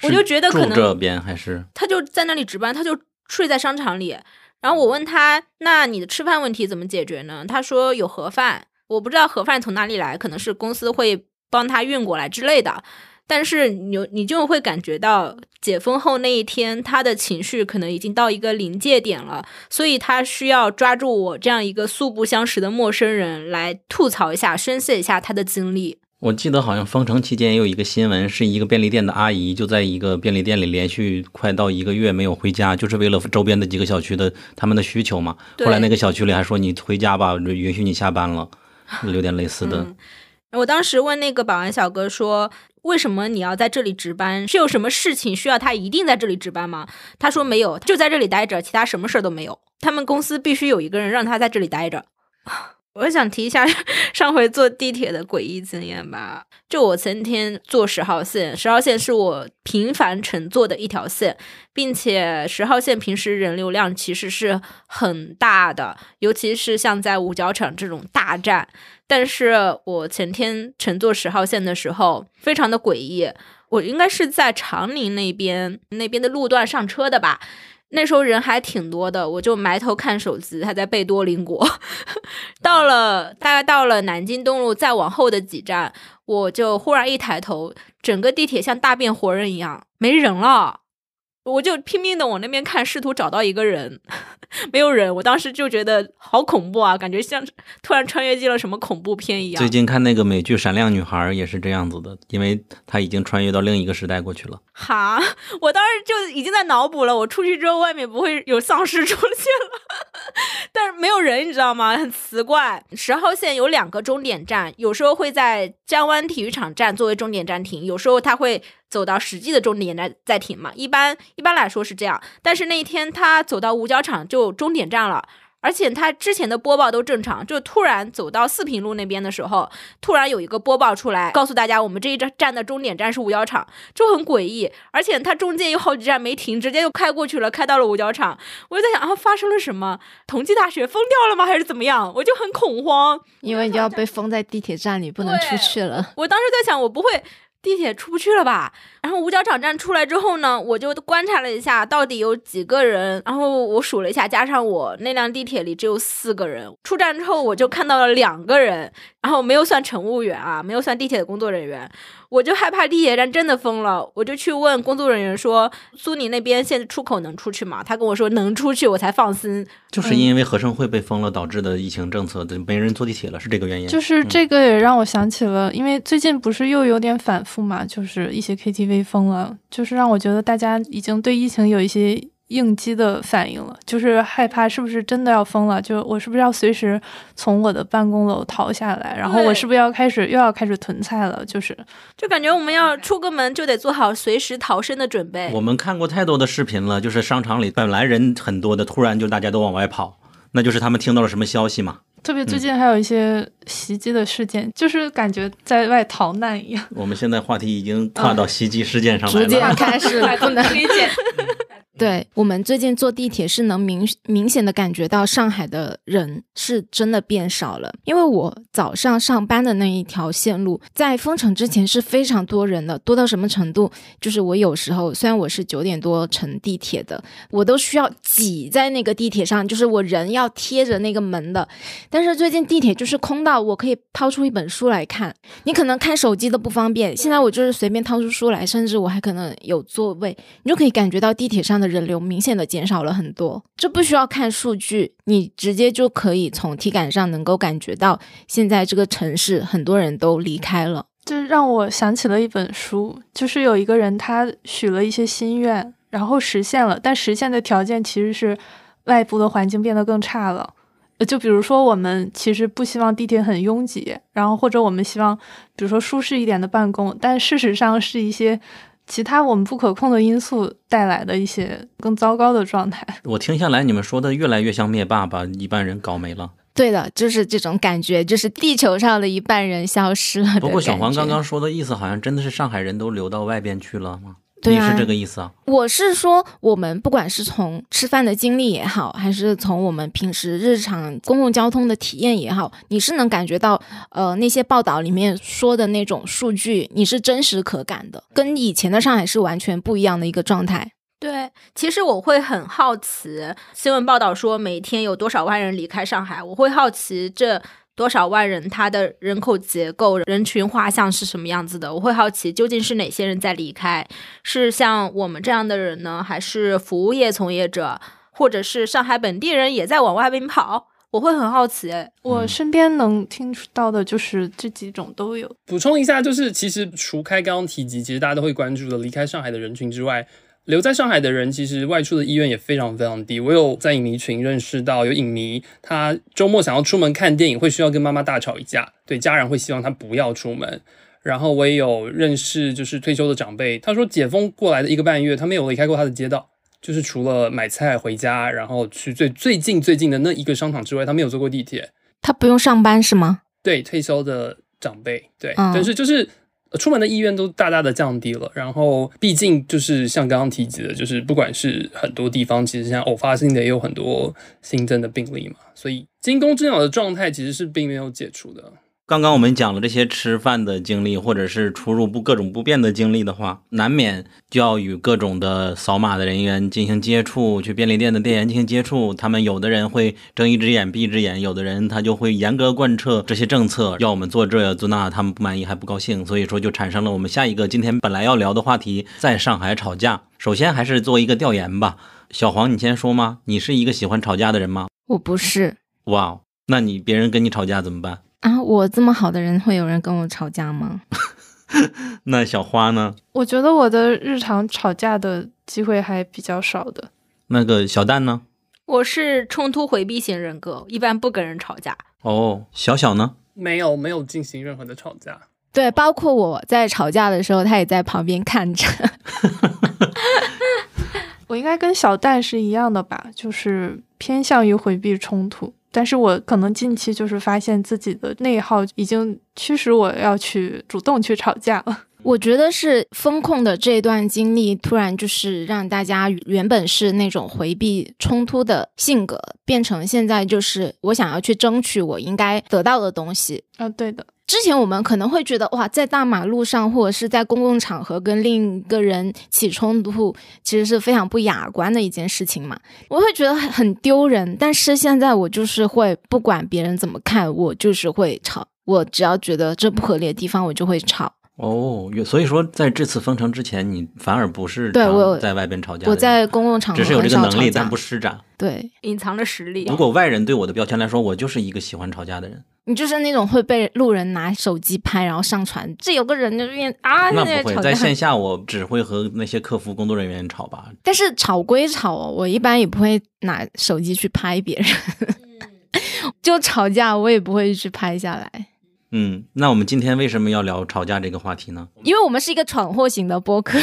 [0.03, 2.97] 我就觉得可能这边还是他就在那里值班，他就
[3.29, 4.17] 睡在商场里。
[4.65, 12.83] 然后我问他：“那你的吃饭问题怎么解决呢？”他说有盒饭，我不知道盒饭从哪里来，可能是公司会帮他运过来之类的。
[13.27, 25.99] 但是你你就会感觉到解封后那一天，他的情绪可能已经到一个临界点了，所以他需要抓住我这样一个素不相识的陌生人来吐槽一下、宣泄一下他的经历。
[26.21, 35.37] 我记得好像封城期间也有一个新闻，是一个便利店的阿姨就在一个便利店里连续快到一个月没有回家，就是为了周边的几个小区的他们的需求嘛。
[35.59, 38.49] 后来那个小区里还说你回家吧，允许你下班了，
[39.13, 39.79] 有点类似的。
[39.83, 39.97] 嗯
[40.55, 42.49] 我当时问那个保安小哥说
[42.83, 44.47] ：“为什么你要在这里值班？
[44.47, 46.87] 是有什么事情需要他一定在这里值班吗？”
[47.19, 49.59] 他说：“没有，就在这里待着，其他什么事儿都没有。
[49.81, 52.05] 他们公司必须有一个人让他在这里待着。”
[52.95, 53.67] 我想提一下
[54.15, 56.47] 上回坐地铁的诡异经验吧。
[56.69, 61.37] 就我前天坐十号线，十号线是我频繁乘坐的一条线，
[61.73, 68.69] 并且十号线平时人流量其实是很大的，尤其是像在五角场这种大站。
[69.07, 69.55] 但是
[69.85, 73.29] 我前天乘坐十号线的时候，非常的诡异。
[73.71, 77.41] 我应该是在长宁那边那边的路段上车的吧。
[77.95, 81.67] 那时候人还挺多的，我就埋头看手机，他在贝多邻国。
[82.61, 85.93] 到了大概到了南京东路再往后的几站，
[86.27, 90.81] 我就忽然一抬头，整个地铁像大变活人一样，没人了。
[91.45, 94.01] 我就拼命的往那边看，试图找到一个人，
[94.73, 95.15] 没有人。
[95.15, 97.47] 我当时就觉得好恐怖啊，感觉像
[97.83, 99.69] 突然穿越进了什么恐怖片一样最。
[99.69, 104.61] 近看那个美剧《闪亮女孩》也是这样子的，因为她已经穿越到另一个时代过去了。
[104.73, 105.21] 哈，
[105.61, 109.81] 我当时就已经在脑补了，我出去之后外面不会有丧尸出现了，
[110.73, 111.97] 但是没有人，你知道吗？
[111.97, 112.83] 很奇怪。
[112.95, 118.63] 十号线有两个终点站，有时候会在江湾体育场站作为终点站停，有时候它会
[118.95, 120.71] 走到实际的终点站再停嘛。
[120.77, 125.27] 一般一般来说是这样，但是那一天他走到五角场就终点站了。
[125.67, 129.67] 而且他之前的播报都正常，就突然走到四平路那边的时候，
[130.03, 134.71] 突然有一个播报出来，告诉大家我们这一站站的终点站是五角场，就很诡异。
[134.91, 138.39] 而且他中间有好几站没停，直接就开过去了，开到了五角场。
[138.69, 139.99] 我就在想啊，发生了什么？
[140.27, 141.47] 同济大学封掉了吗？
[141.47, 142.13] 还是怎么样？
[142.15, 143.19] 我就很恐慌。
[143.41, 146.13] 因为你要被封在地铁站里，不能出去了。
[146.17, 147.09] 我当时在想，我不会
[147.65, 148.73] 地铁出不去了吧？
[149.05, 156.75] 然后五角场站出来之后呢，我就观察了一下到底有几个人，然后我数了一下，加上我那辆地铁里只有四个人。
[156.83, 158.91] 出站之后我就看到了两个人，
[159.21, 161.87] 然后没有算乘务员啊，没有算地铁的工作人员。
[162.31, 169.65] 我就害怕地铁站真的封了，我就去问工作人员说：“苏宁那边现在出口能出去吗？”他跟我说能出去，我才放心。
[169.93, 173.87] 就是因为合生汇被封了导致的疫情政策，没人坐地铁了，是这个原因。
[173.87, 187.01] 就是这个也让我想起了，因为最近不是又有点反复嘛，就是一些 KTV 封了，就是让我觉得大家已经对疫情有一些应激的反应了，就是害怕是不是真的要封了，就我是不是要随时
[187.35, 191.77] 从我的办公楼逃下来，然后我是不是要开始又要开始囤菜了，就是
[192.17, 195.51] 就感觉我们要出个门就得做好随时逃生的准备。
[195.55, 200.19] 我们看过太多的视频了，就是商场里本来人很多的，突然就大家都往外跑，
[200.53, 202.01] 那就是他们听到了什么消息嘛？
[202.25, 206.83] 特别最近还有一些袭击的事件，就是感觉在外逃难一样。
[206.97, 209.75] 我们现在话题已经跨到袭击事件上来逐渐了。
[209.75, 211.09] 开始 不能理解。
[211.97, 223.91] 对我们最近坐地铁是能明明显的感觉到上海的人是真的变少了，因为我早上上班的那一条线路在封城之前是非常多人的，多到什么程度？
[224.21, 231.69] 就是我有时候虽然我是九点多乘地铁的，我都需要挤在那个地铁上，就是我人要贴着那个门的。
[232.11, 243.63] 但是最近地铁就是空到我可以掏出一本书来看，你可能看手机都不方便，现在我就是随便掏出书来，甚至我还可能有座位，你就可以感觉到地铁上的人流明显的减少了很多。
[243.77, 248.19] 这不需要看数据，你直接就可以从体感上能够感觉到，
[248.49, 251.07] 现在这个城市很多人都离开了。
[251.25, 258.59] 这让我想起了一本书，就是有一个人他许了一些心愿，然后实现了，但实现的条件其实是
[259.05, 260.75] 外部的环境变得更差了。
[261.27, 265.35] 就比如说，我们其实不希望地铁很拥挤，然后或者我们希望，
[265.77, 268.61] 比如说舒适一点的办公，但事实上是一些
[269.07, 273.07] 其他我们不可控的因素带来的一些更糟糕的状态。
[273.25, 276.51] 我听下来，你们说的越来越像灭霸，把一半人搞没了。
[276.75, 284.37] 对的，就是这种感觉，就是地球上的一半人消失了不过小黄刚刚说的意思，好像真的是上海人都流到外边去了吗？
[284.65, 285.53] 对啊你是这个意思啊？
[285.67, 300.93] 我是说，我们不管是从吃饭的经历也好，还是从我们平时日常公共交通的体验也好，你是能感觉到，呃，那些报道里面说的那种数据，你是真实可感的，跟以前的上海是完全不一样的一个状态。
[301.21, 303.41] 对，其实我会很好奇，
[303.73, 307.63] 新闻报道说每天有多少万人离开上海，我会好奇这
[307.97, 311.95] 多少万人他的人口结构、人群画像是什么样子的。
[311.95, 314.07] 我会好奇究竟是哪些人在离开，
[314.43, 320.89] 是像我们这样的人呢，还是服务业从业者，或者是上海本地人也在往外边跑？
[321.13, 321.93] 我会很好奇。
[322.23, 325.49] 我身边能听到的就是这几种都有。
[325.65, 330.27] 补充一下，就是其实除开刚刚提及，其实大家都会关注的离开上海的人群之外，
[330.65, 333.39] 留在上海的人其实外出的意愿也非常非常低。
[333.41, 340.81] 我有在影迷群认识到有影迷，他周末想要出门看电影，会需要跟妈妈大吵一架，对家人会希望他不要出门。
[341.23, 346.51] 然后我也有认识就是退休的长辈，他说解封过来的一个半月，他没有离开过他的街道。
[346.83, 351.89] 就是除了买菜回家，然后去最最近最近的那一个商场之外，他没有坐过地铁。
[352.21, 353.41] 他不用上班是吗？
[353.63, 356.29] 对退休的长辈，对，嗯但是就是呃
[356.79, 358.51] 出门的意愿都大大的降低了。
[358.55, 368.73] 然后毕竟就是像刚刚提及的，就是不管是很多地方，其实像偶发性的也有很多新增的病例嘛，所以惊弓之鸟的状态其实是并没有解除的。
[369.07, 379.13] 刚刚我们讲了这些吃饭的经历，或者是出入不各种不便的经历的话，难免就要与各种的扫码的人员进行接触，去便利店的店员进行接触。
[379.13, 390.23] 他们有的人会睁一只眼闭一只眼，有的人他就会严格贯彻这些政策，要我们做这做那，他们不满意还不高兴，所以说就产生了我们下一个今天本来要聊的话题，在上海吵架。
[390.39, 391.99] 首先还是做一个调研吧，
[392.31, 393.41] 小黄你先说吗？
[393.45, 394.87] 你是一个喜欢吵架的人吗？
[395.09, 398.21] 我不是哇哦，那你别人跟你吵架怎么办？
[398.45, 401.01] 啊，我这么好的人，会有人跟我吵架吗？
[402.25, 403.15] 那小花呢？
[403.33, 407.11] 我觉得我的日常吵架的机会还比较少的。
[407.47, 408.43] 那个小蛋呢？
[408.85, 411.97] 我是冲突回避型人格，一般不跟人吵架。
[412.21, 413.37] 哦，小小呢？
[413.55, 415.41] 没有没有进行任何的吵架，
[415.73, 418.87] 对，包括我在吵架的时候，他也在旁边看着。
[421.47, 425.73] 我应该跟小蛋是一样的吧，就是偏向于回避冲突。
[425.95, 431.97] 但是我可能近期就是发现自己的内耗已经驱使我要去主动去吵架了。
[432.25, 443.63] 我觉得是风控的这段经历，突然就是让大家原本是那种回避冲突的性格，变成现在就是我想要去争取我应该得到的东西。
[443.77, 452.79] 啊，对的，之前我们可能会觉得，哇，在大马路上或者是在公共场合跟另一个人起冲突，其实是非常不雅观的一件事情嘛。
[453.09, 458.67] 我会觉得很很丢人，但是现在我就是会不管别人怎么看，我就是会吵。
[458.87, 461.33] 我只要觉得这不合理的地方，我就会吵。
[461.57, 468.39] 哦，有所以说在这次封城之前，你反而不是对我有在外边吵架，我在公共场合只是有这个能力，但不施展。
[468.57, 469.97] 对隐藏着实力如。
[469.97, 475.95] 果外人对我的标签来说，我就是一个喜欢吵架的人，你就是那种会被路人拿手机拍，然后上传。
[475.97, 477.55] 这有个人就变啊，那不会。
[477.55, 477.83] 在吵架。
[477.83, 480.87] 在线下，我只会和那些客服工作人员吵吧。
[481.05, 484.87] 但是吵归吵哦，我一般也不会拿手机去拍别人。
[486.43, 488.67] 就吵架，我也不会去拍下来，
[489.17, 491.87] 嗯，那我们今天为什么要聊吵架这个话题呢？
[492.03, 493.79] 因为我们是一个闯祸型的播客，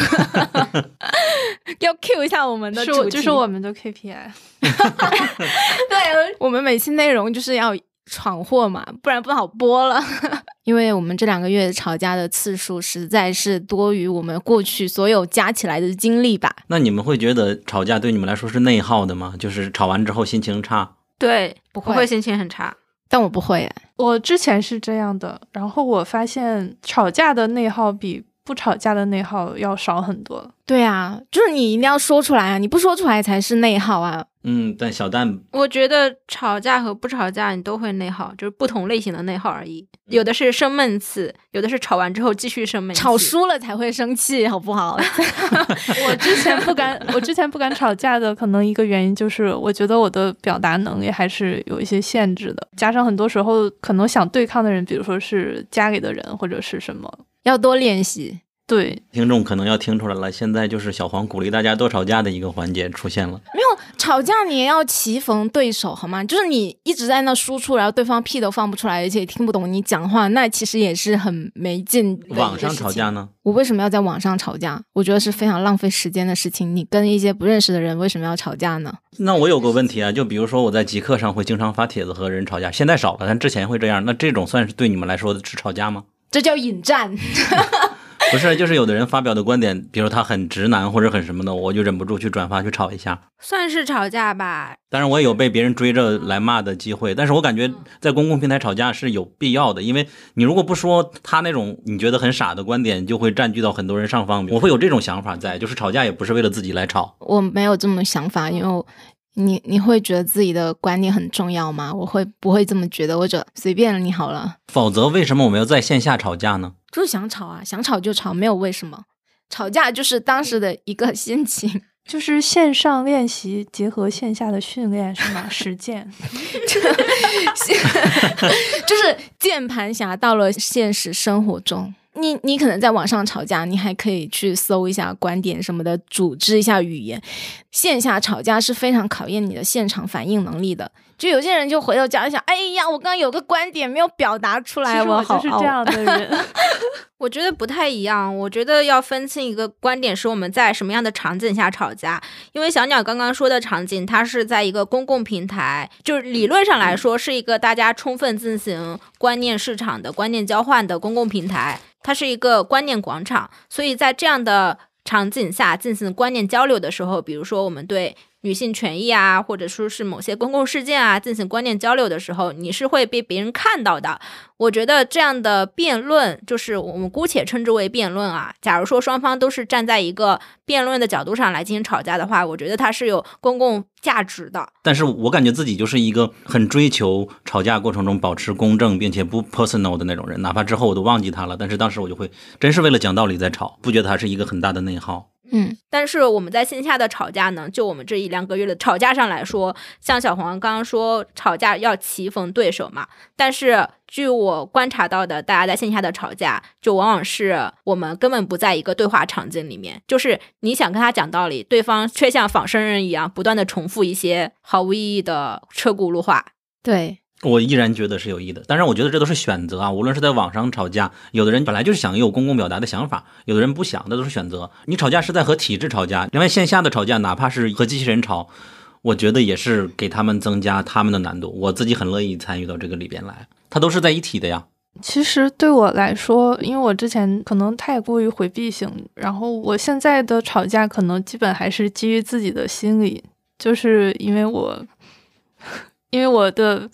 [1.80, 2.98] 要 cue 一下我们的主题。
[2.98, 4.30] 是我这是我们的 KPI。
[4.60, 7.74] 对，我们每期内容就是要
[8.08, 10.04] 闯祸嘛，不然不好播了。
[10.66, 16.54] 因为我们这两个月吵架的次数实在是多于我们过去所有加起来的经历吧。
[16.68, 19.36] 那你们会觉得吵架对你们来说是内耗的吗？
[19.40, 20.98] 就是吵完之后心情差？
[21.18, 22.76] 对，不会不会心情很差。
[23.12, 30.52] 但我不会，我之前是这样的，然后我发现吵架的内耗比不吵架的内耗要少很多。
[30.66, 34.26] 对啊，就是你一定要说出来啊，你不说出来才是内耗啊。
[34.44, 39.86] 嗯，但小蛋我觉得吵架和不吵架你都会内耗，就是不同类型的内耗而已。
[40.08, 43.02] 有的是生闷气，有的是吵完之后继续生闷气。
[43.02, 44.98] 吵输了才会生气，好不好？
[46.08, 57.12] 我之前不敢，我之前不敢吵架的，可能一个原因就是我觉得我的表达能力还是有一些限制的，加上很多时候可能想对抗的人，比如说是家里的人或者是什么，
[57.44, 58.42] 要多练习。
[58.68, 63.34] 对，听众可能要听出来了，现在就是小黄鼓励大家多吵架的一个环节出现了。
[63.54, 66.24] 没有吵架，你也要棋逢对手，好吗？
[66.24, 72.18] 就是你一直在那输出，然后对方屁都放不出来，而且听不懂你讲话，那其实也是很没劲。
[72.30, 73.10] 网上吵架？
[73.10, 73.28] 呢？
[73.44, 74.82] 我为什么要在网上吵架？
[74.94, 76.74] 我觉得是非常浪费时间的事情。
[76.74, 78.94] 你跟一些不认识的人为什么要吵架呢？
[79.18, 84.06] 那我有个问题啊，就比如说我在极客上会经常发帖子和人吵架，现在少了，但之前会这样。
[84.06, 86.06] 那这种算是对你们来说是吵架吗？
[86.32, 87.14] 这叫引战。
[88.32, 94.74] 不是，就是有的人发表的观点，比如他很直男或者很什么的，我就忍不住去转发去吵一下，算是吵架吧。
[94.90, 104.48] 当然，我也有被别人追着来骂的机会，但是我感觉在公共平台吵架是有必要的，因为你如果不说他那种你觉得很傻的观点，就会占据到很多人上方。
[104.50, 107.18] 我会有这种想法在，就是吵架也不是为了自己来吵。
[107.20, 108.86] 我没有这么想法，因为
[109.36, 111.94] 你你会觉得自己的观念很重要吗？
[111.94, 113.18] 我会不会这么觉得？
[113.18, 114.58] 或者随便你好了。
[114.68, 116.74] 否则，为什么我们要在线下吵架呢？
[116.92, 119.04] 就是想吵啊，想吵就吵，没有为什么。
[119.50, 125.48] 吵架就是当时的一个心情， 就是线上练习结合线下的训练是吗？
[125.50, 126.12] 实践，
[128.88, 131.94] 就是键盘侠到了现实生活中。
[132.16, 137.22] 你你可能在网上吵架，你还可以去搜一下观点什么的，组织一下语言。
[137.72, 140.92] 线下吵架是非常考验你的现场反应能力的。
[141.22, 146.46] 就有些人就回头讲一讲，哎呀，我刚刚有个观点没有表达出来，我好就是这样的 人。
[147.20, 152.20] 我觉得不太一样，我觉得要分清一个观点是我们在什么样的场景下吵架。
[152.54, 163.48] 因为小鸟刚刚说的场景，它是在一个公共平台，就是理论上来说是一个大家充分进行观念市场的观念交换的公共平台，它是一个观念广场。
[163.70, 168.18] 所以在这样的场景下进行观念交流的时候，比如说我们对。
[168.42, 174.20] 女性权益啊，或者说是某些公共事件啊，进行观念交流的时候，你是会被别人看到的。
[174.58, 178.54] 我觉得这样的辩论，就是我们姑且称之为辩论啊。
[178.62, 184.68] 假如说双方都是站在一个辩论的角度上来进行吵架的话，我觉得它是有公共价值的。
[184.84, 195.30] 但是我感觉自己就是一个很追求吵架过程中保持公正并且不 personal 的那种人，哪怕之后我都忘记他了，但是当时我就会真是为了讲道理在吵，不觉得他是一个很大的内耗。
[195.52, 203.08] 嗯，但是我们在线下的吵架呢，就我们这一两个月的吵架上来说，像小黄刚刚说，吵架要棋逢对手嘛。
[203.36, 216.46] 但是据我观察到的，大家在线下的吵架，就往往是我们根本不在一个对话场景里面，就是你想跟他讲道理，对方却像仿生人一样，不断的重复一些毫无意义的车轱辘话。
[216.84, 217.21] 对。
[217.44, 219.92] 我依然觉得是有益的，当然，我觉得这都是选择啊。
[219.92, 224.70] 无论是在网上吵架，有的人本来就是想有公共表达的想法，有的人不想，那都是选择。
[224.86, 228.50] 你吵架是在和体制吵架，另外线下的吵架，哪怕是和机器人吵，
[229.02, 231.52] 我觉得也是给他们增加他们的难度。
[231.60, 234.68] 我自己很乐意参与到这个里边来，它都是在一体的呀。
[235.02, 243.24] 其实对我来说，因为我之前可能太过于回避型，然后我现在的吵架可能基本还是基于自己的心理，
[243.58, 244.86] 就是因为我，
[246.12, 246.88] 因为我的。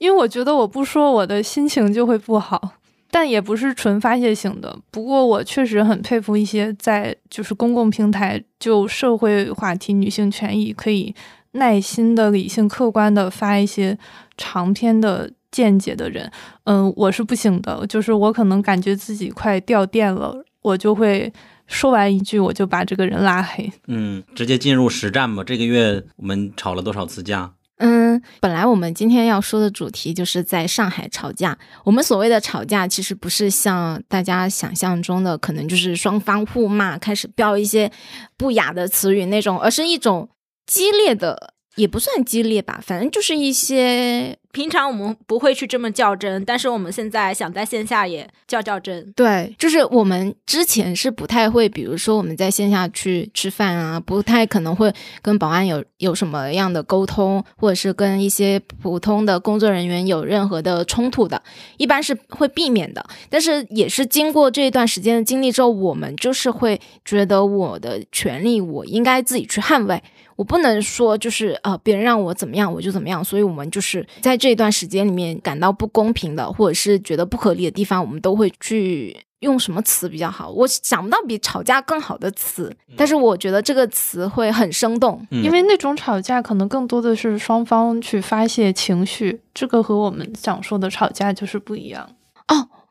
[0.00, 2.72] 因为我觉得我不说，我的心情就会不好，
[3.10, 4.74] 但也不是纯发泄型的。
[4.90, 11.14] 不过我确实很佩服一些在就是公共平台就社会话题、女性权益可以
[11.52, 13.98] 耐心的、理性客观的发一些
[14.38, 16.32] 长篇的见解的人。
[16.64, 21.30] 嗯，我是不行的，就是我可能感觉自己快掉电了，我就会
[21.66, 23.70] 说完一句，我就把这个人拉黑。
[23.86, 25.44] 嗯，直接进入实战吧。
[25.44, 27.52] 这个月我们吵了多少次架？
[27.82, 31.58] 嗯，本来我们今天要说的主题就是在上海吵架。
[31.82, 37.90] 我们所谓的吵架，其实不是像大家想象中的，可能就是双方互骂，开始飙一些
[38.36, 40.28] 不雅的词语那种，而是一种
[40.66, 49.12] 激烈的，也不算激烈吧，反正就是一些平常我们不会去这么较真，但是我们现在想在线下也较较真。
[49.12, 54.92] 对，就是我们之前是不太会，比如说我们在线下去吃饭啊，不太可能会
[55.22, 61.40] 跟保安有有什么样的沟通，或者是跟一些普通的工作人员有任何的冲突的，
[61.76, 63.04] 一般是会避免的。
[63.28, 70.02] 但是也是经过这一段时间的经历之后，我们就是会觉得我的权利我应该自己去捍卫。
[70.40, 80.48] 我不能说就是呃别人让我怎么样我就怎么样，所以我们就是在这一段时间里面感到不公平的，或者是觉得不合理的地方，我们都会去用什么词比较好？
[80.48, 92.08] 我想不到比吵架更好的词，但是我觉得这个词会很生动，嗯因为那种吵架可能更多的是双方去发泄情绪，这个和我们想说的吵架就是不一样。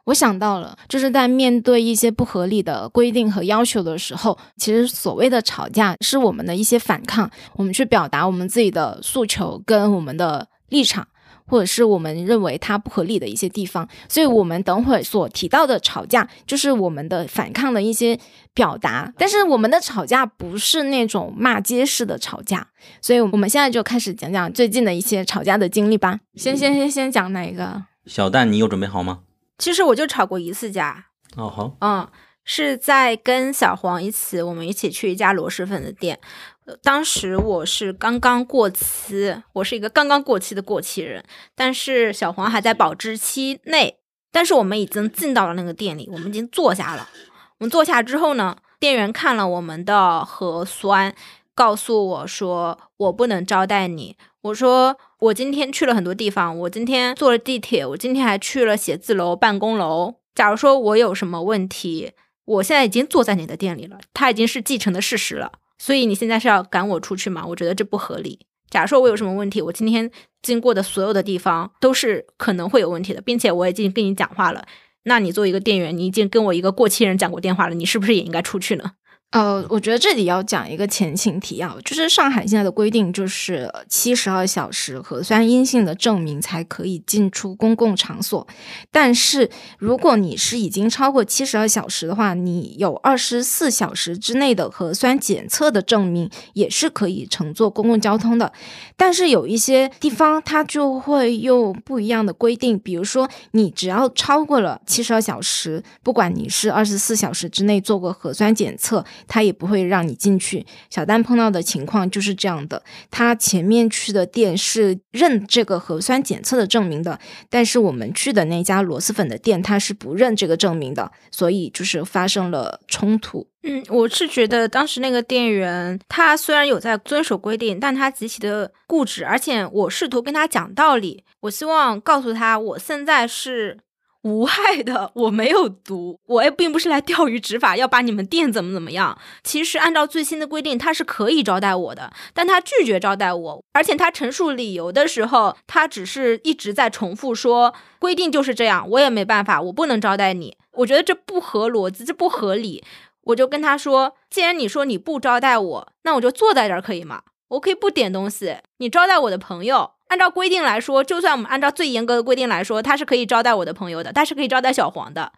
[0.10, 11.08] 我想到了，就是在面对一些不合理的规定和要求的时候，其实所谓的吵架是我们的一些反抗，我们去表达我们自己的诉求跟我们的立场，
[11.46, 13.88] 或者是我们认为它不合理的一些地方。
[14.08, 18.20] 所以，我们等会所提到的吵架，就是我们的反抗的一些
[18.56, 19.14] 表达。
[19.16, 22.68] 但是，我们的吵架不是那种骂街式的吵架。
[23.00, 26.20] 所以，我们现在就开始讲讲最近的一些吵架的经历吧。
[26.36, 27.84] 先先先先讲哪一个？
[28.08, 29.20] 小蛋，你有准备好吗？
[29.60, 31.06] 其实我就吵过一次架，
[31.36, 32.08] 哦，好，嗯，
[32.44, 36.18] 是在跟小黄一起，我们一起去一家螺蛳粉的店。
[36.66, 41.24] 呃当时我是刚刚过期，我是一个刚刚过期的过期人，
[41.56, 43.98] 但是小黄还在保质期内。
[44.32, 47.10] 但是我们已经进到了那个店里，我们已经坐下了。
[47.58, 51.14] 我们坐下之后呢，店员看了我们的核酸，
[51.60, 54.16] 告诉我说我不能招待你。
[54.44, 60.16] 我说我今天去了很多地方，我今天坐了地铁，我今天还去了写字楼、办公楼。
[60.34, 62.14] 假如说我有什么问题，
[62.46, 65.52] 我现在已经坐在你的店里了，它已经是既成的事实了。
[65.78, 67.46] 所以你现在是要赶我出去吗？
[67.46, 68.40] 我觉得这不合理。
[68.70, 70.10] 假如说我有什么问题，我今天
[70.42, 74.64] 经过的所有的地方都是可能会有问题的，并且我已经跟你讲话了。
[75.04, 78.94] 那你作为一个店员，你已经跟我一个过期人讲过电话了，你是不是也应该出去呢？
[79.32, 88.48] 呃，我觉得这里要讲一个前情提要，就是上海现在的规定就是七十二小时核酸阴性的证明才可以进出公共场所。
[88.92, 98.52] 但是如果你是已经超过七十二小时的话，你有二十四小时之内的核酸检测的证明也是可以乘坐公共交通的。
[98.98, 109.06] 但是有一些地方它就会用不一样的规定，比如说你只要超过了七十二小时，不管你是二十四小时之内做过核酸检测。
[109.28, 110.66] 他也不会让你进去。
[110.90, 123.48] 小丹碰到的情况就是这样的，他前面去的店是认这个核酸检测的证明的，但是我们去的那家螺蛳粉的店，他是不认这个证明的，所以就是发生了冲突。
[123.64, 133.78] 嗯，我是觉得当时那个店员，他虽然有在遵守规定，但他极其的固执，而且我试图跟他讲道理，我希望告诉他，我现在是。
[134.24, 139.18] 无害的，我没有毒，我也并不是来钓鱼执法，要把你们店怎么怎么样。
[139.44, 150.58] 其实按照最新的规定，他是可以招待我的，但他拒绝招待我，而且他陈述理由的时候，他只是一直在重复说规定就是这样，我也没办法，我不能招待你。
[150.74, 152.84] 我觉得这不合逻辑，这不合理。
[153.24, 157.22] 我就跟他说，既然你说你不招待我，那我就坐在这儿可以吗？
[157.50, 159.92] 我可以不点东西，你招待我的朋友。
[160.10, 165.32] 按照规定来说，就算我们按照最严格的规定来说，他是可以招待我的朋友的，他是可以招待小黄的。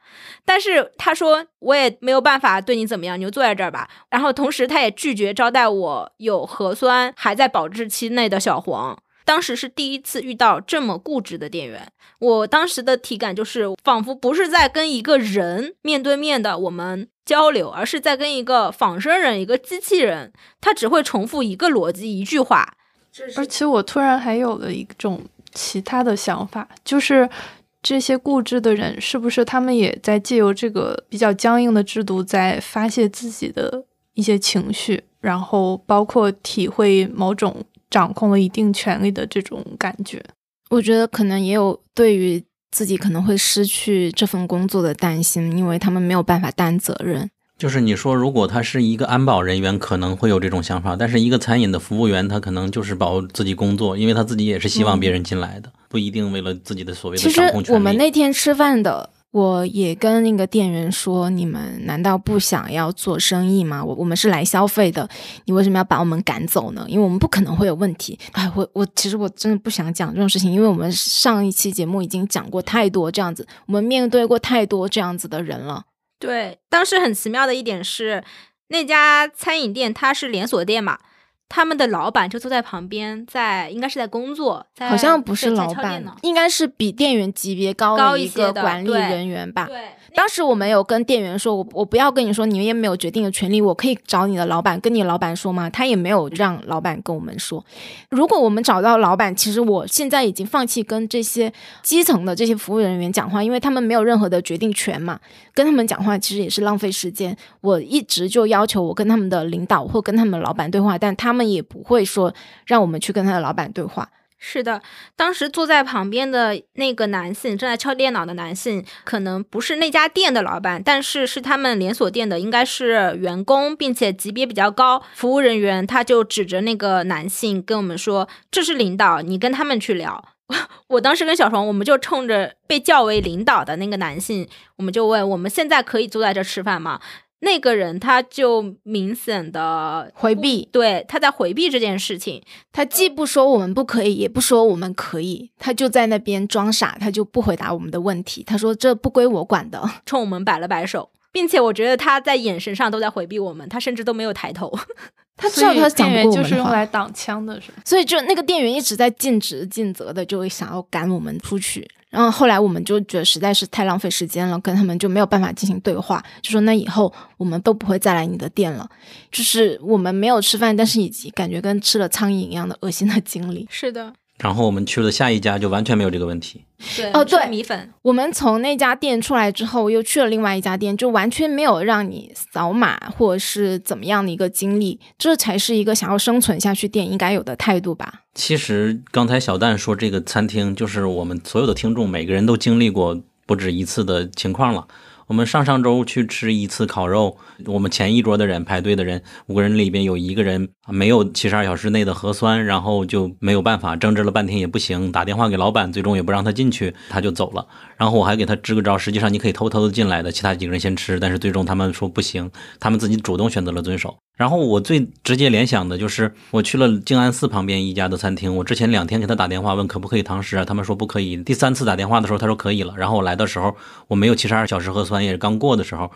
[0.43, 3.89] 但是他说我也没有办法对你怎么样，你就坐在这儿吧。
[4.09, 8.97] 然后同时他也拒绝招待我有核酸还在保质期内的小黄。
[9.24, 22.74] 当时是第一次遇到这么固执的店员，我当时的体感就是仿佛不是在跟一个人面对面的我们交流，而是在跟一个仿生人、一个机器人，他只会重复一个逻辑一句话。
[23.36, 25.22] 而且我突然还有了一种
[25.53, 27.30] 其他的想法，就是
[27.82, 33.84] 这些固执的人是不是他们也在借由这个比较僵硬的制度，在发泄自己的
[34.14, 40.24] 一些情绪，然后包括体会某种掌控了一定权利的这种感觉。
[40.70, 42.41] 我觉得可能也有对于
[42.72, 47.30] 自己可能会失去这份工作的担心，因为他们没有办法担责任。
[47.62, 57.78] 就是你说，如果他是一个安保人员，可能会有这种想法；但是一个餐饮的服务员，他可能就是保自己工作，因为他自己也是希望别人进来的，不一定为了自己的所谓的其实掌控权利。
[57.78, 63.86] 我们那天吃饭的，我也跟那个店员说：“你们难道不想要做生意吗？
[63.86, 65.07] 我我们是来消费的，
[65.45, 66.84] 你为什么要把我们赶走呢？
[66.88, 75.84] 因为我们不可能会有问题。”哎，我我其实我真的不想讲这种事情，因为我们上一期节目已经讲过太多这样子，我们面对过太多这样子的人了。
[76.22, 78.24] 对，当时很奇妙的一点是，
[78.67, 80.99] 那家餐饮店它是连锁店嘛，
[81.49, 89.65] 他们的老板就坐在旁边，在应该是在工作，在好像不是老板应该是比店员级别高的一个管理人员吧。
[89.65, 95.70] 对，当时我们有跟店员说，我我不要跟你说，你们也没有决定的权利，我可以找你的老板，跟你老板说吗？
[95.70, 97.64] 他也没有让老板跟我们说。
[98.09, 101.51] 如果我们找到老板，其实我现在已经放弃跟这些
[101.82, 105.20] 基层的这些服务人员讲话，因为他们没有任何的决定权嘛，
[105.53, 107.36] 跟他们讲话其实也是浪费时间。
[107.62, 112.34] 我一直就要求我跟他们的领导或跟他们老板对话，但他们也不会说
[112.66, 114.09] 让我们去跟他的老板对话。
[114.44, 114.82] 是的，
[115.16, 125.04] 当时坐在旁边的那个男性，正在敲电脑的男性，可能不是那家店的老板，但是是他们连锁店的，应该是员工，并且级别比较高。
[125.14, 130.26] 服务人员他就指着那个男性跟我们说：“这是领导，你跟他们去聊。
[130.89, 137.00] ”我当时跟小虫，我们就冲着被叫为领导的那个男性，我们就问：“我们现在可以坐在这吃饭吗？”
[137.44, 142.42] 那个人他就明显的回避对，他在回避这件事情。
[142.72, 148.44] 他既不说我们不可以，也不说我们可以，他就在那边装傻，他就不回答我们的问题。
[148.44, 149.82] 他说这不归我管的。
[150.06, 154.72] 冲我们摆了摆手，并且我觉得他在眼神上都在回避我们，他甚至都没有抬头。
[155.36, 157.80] 他知道他讲员就过我们的话，是用来挡枪的，是吗？
[157.84, 161.89] 所以就那个店员一直在尽职尽责的，就会想要赶我们出去。
[162.12, 168.88] 然后后来我们就觉得实在是太浪费时间了，跟他们就没有办法进行对话，就说那以后我们都不会再来你的店了。
[169.32, 173.66] 就是我们没有吃饭，但是以及感觉跟吃了苍蝇一样的恶心的经历。
[173.72, 176.64] 是的，然后我们去了下一家，就完全没有这个问题。
[176.96, 188.22] 对哦对米粉，我们从那家店出来之后，又去了另外一家店，就完全没有让你扫码或者是怎么样的一个经历，这才是一个想要生存下去店应该有的态度吧。
[188.34, 194.88] 其实刚才小蛋说这个餐厅，就是我们所有的听众每个人都经历过不止一次的情况了。
[195.32, 207.66] 我们上上周去吃一次烤肉，我们前一桌的人排队的人五个人里边有一个人没有七十二小时内的核酸，然后就没有办法，争执了半天也不行，打电话给老板，最终也不让他进去，他就走了。
[207.96, 212.52] 然后我还给他支个招，实际上你可以偷偷的进来的，其他几个人先吃，但是最终他们说不行，
[212.82, 214.18] 他们自己主动选择了遵守。
[214.42, 221.38] 然后我最直接联想的就是，我去了静安寺旁边一家的餐厅，我之前两天给他打电话问可不可以堂食啊，他们说不可以。
[221.38, 222.96] 第三次打电话的时候，他说可以了。
[222.98, 223.76] 然后我来的时候，
[224.08, 226.10] 我没有七十二小时核酸，也是刚过的时候，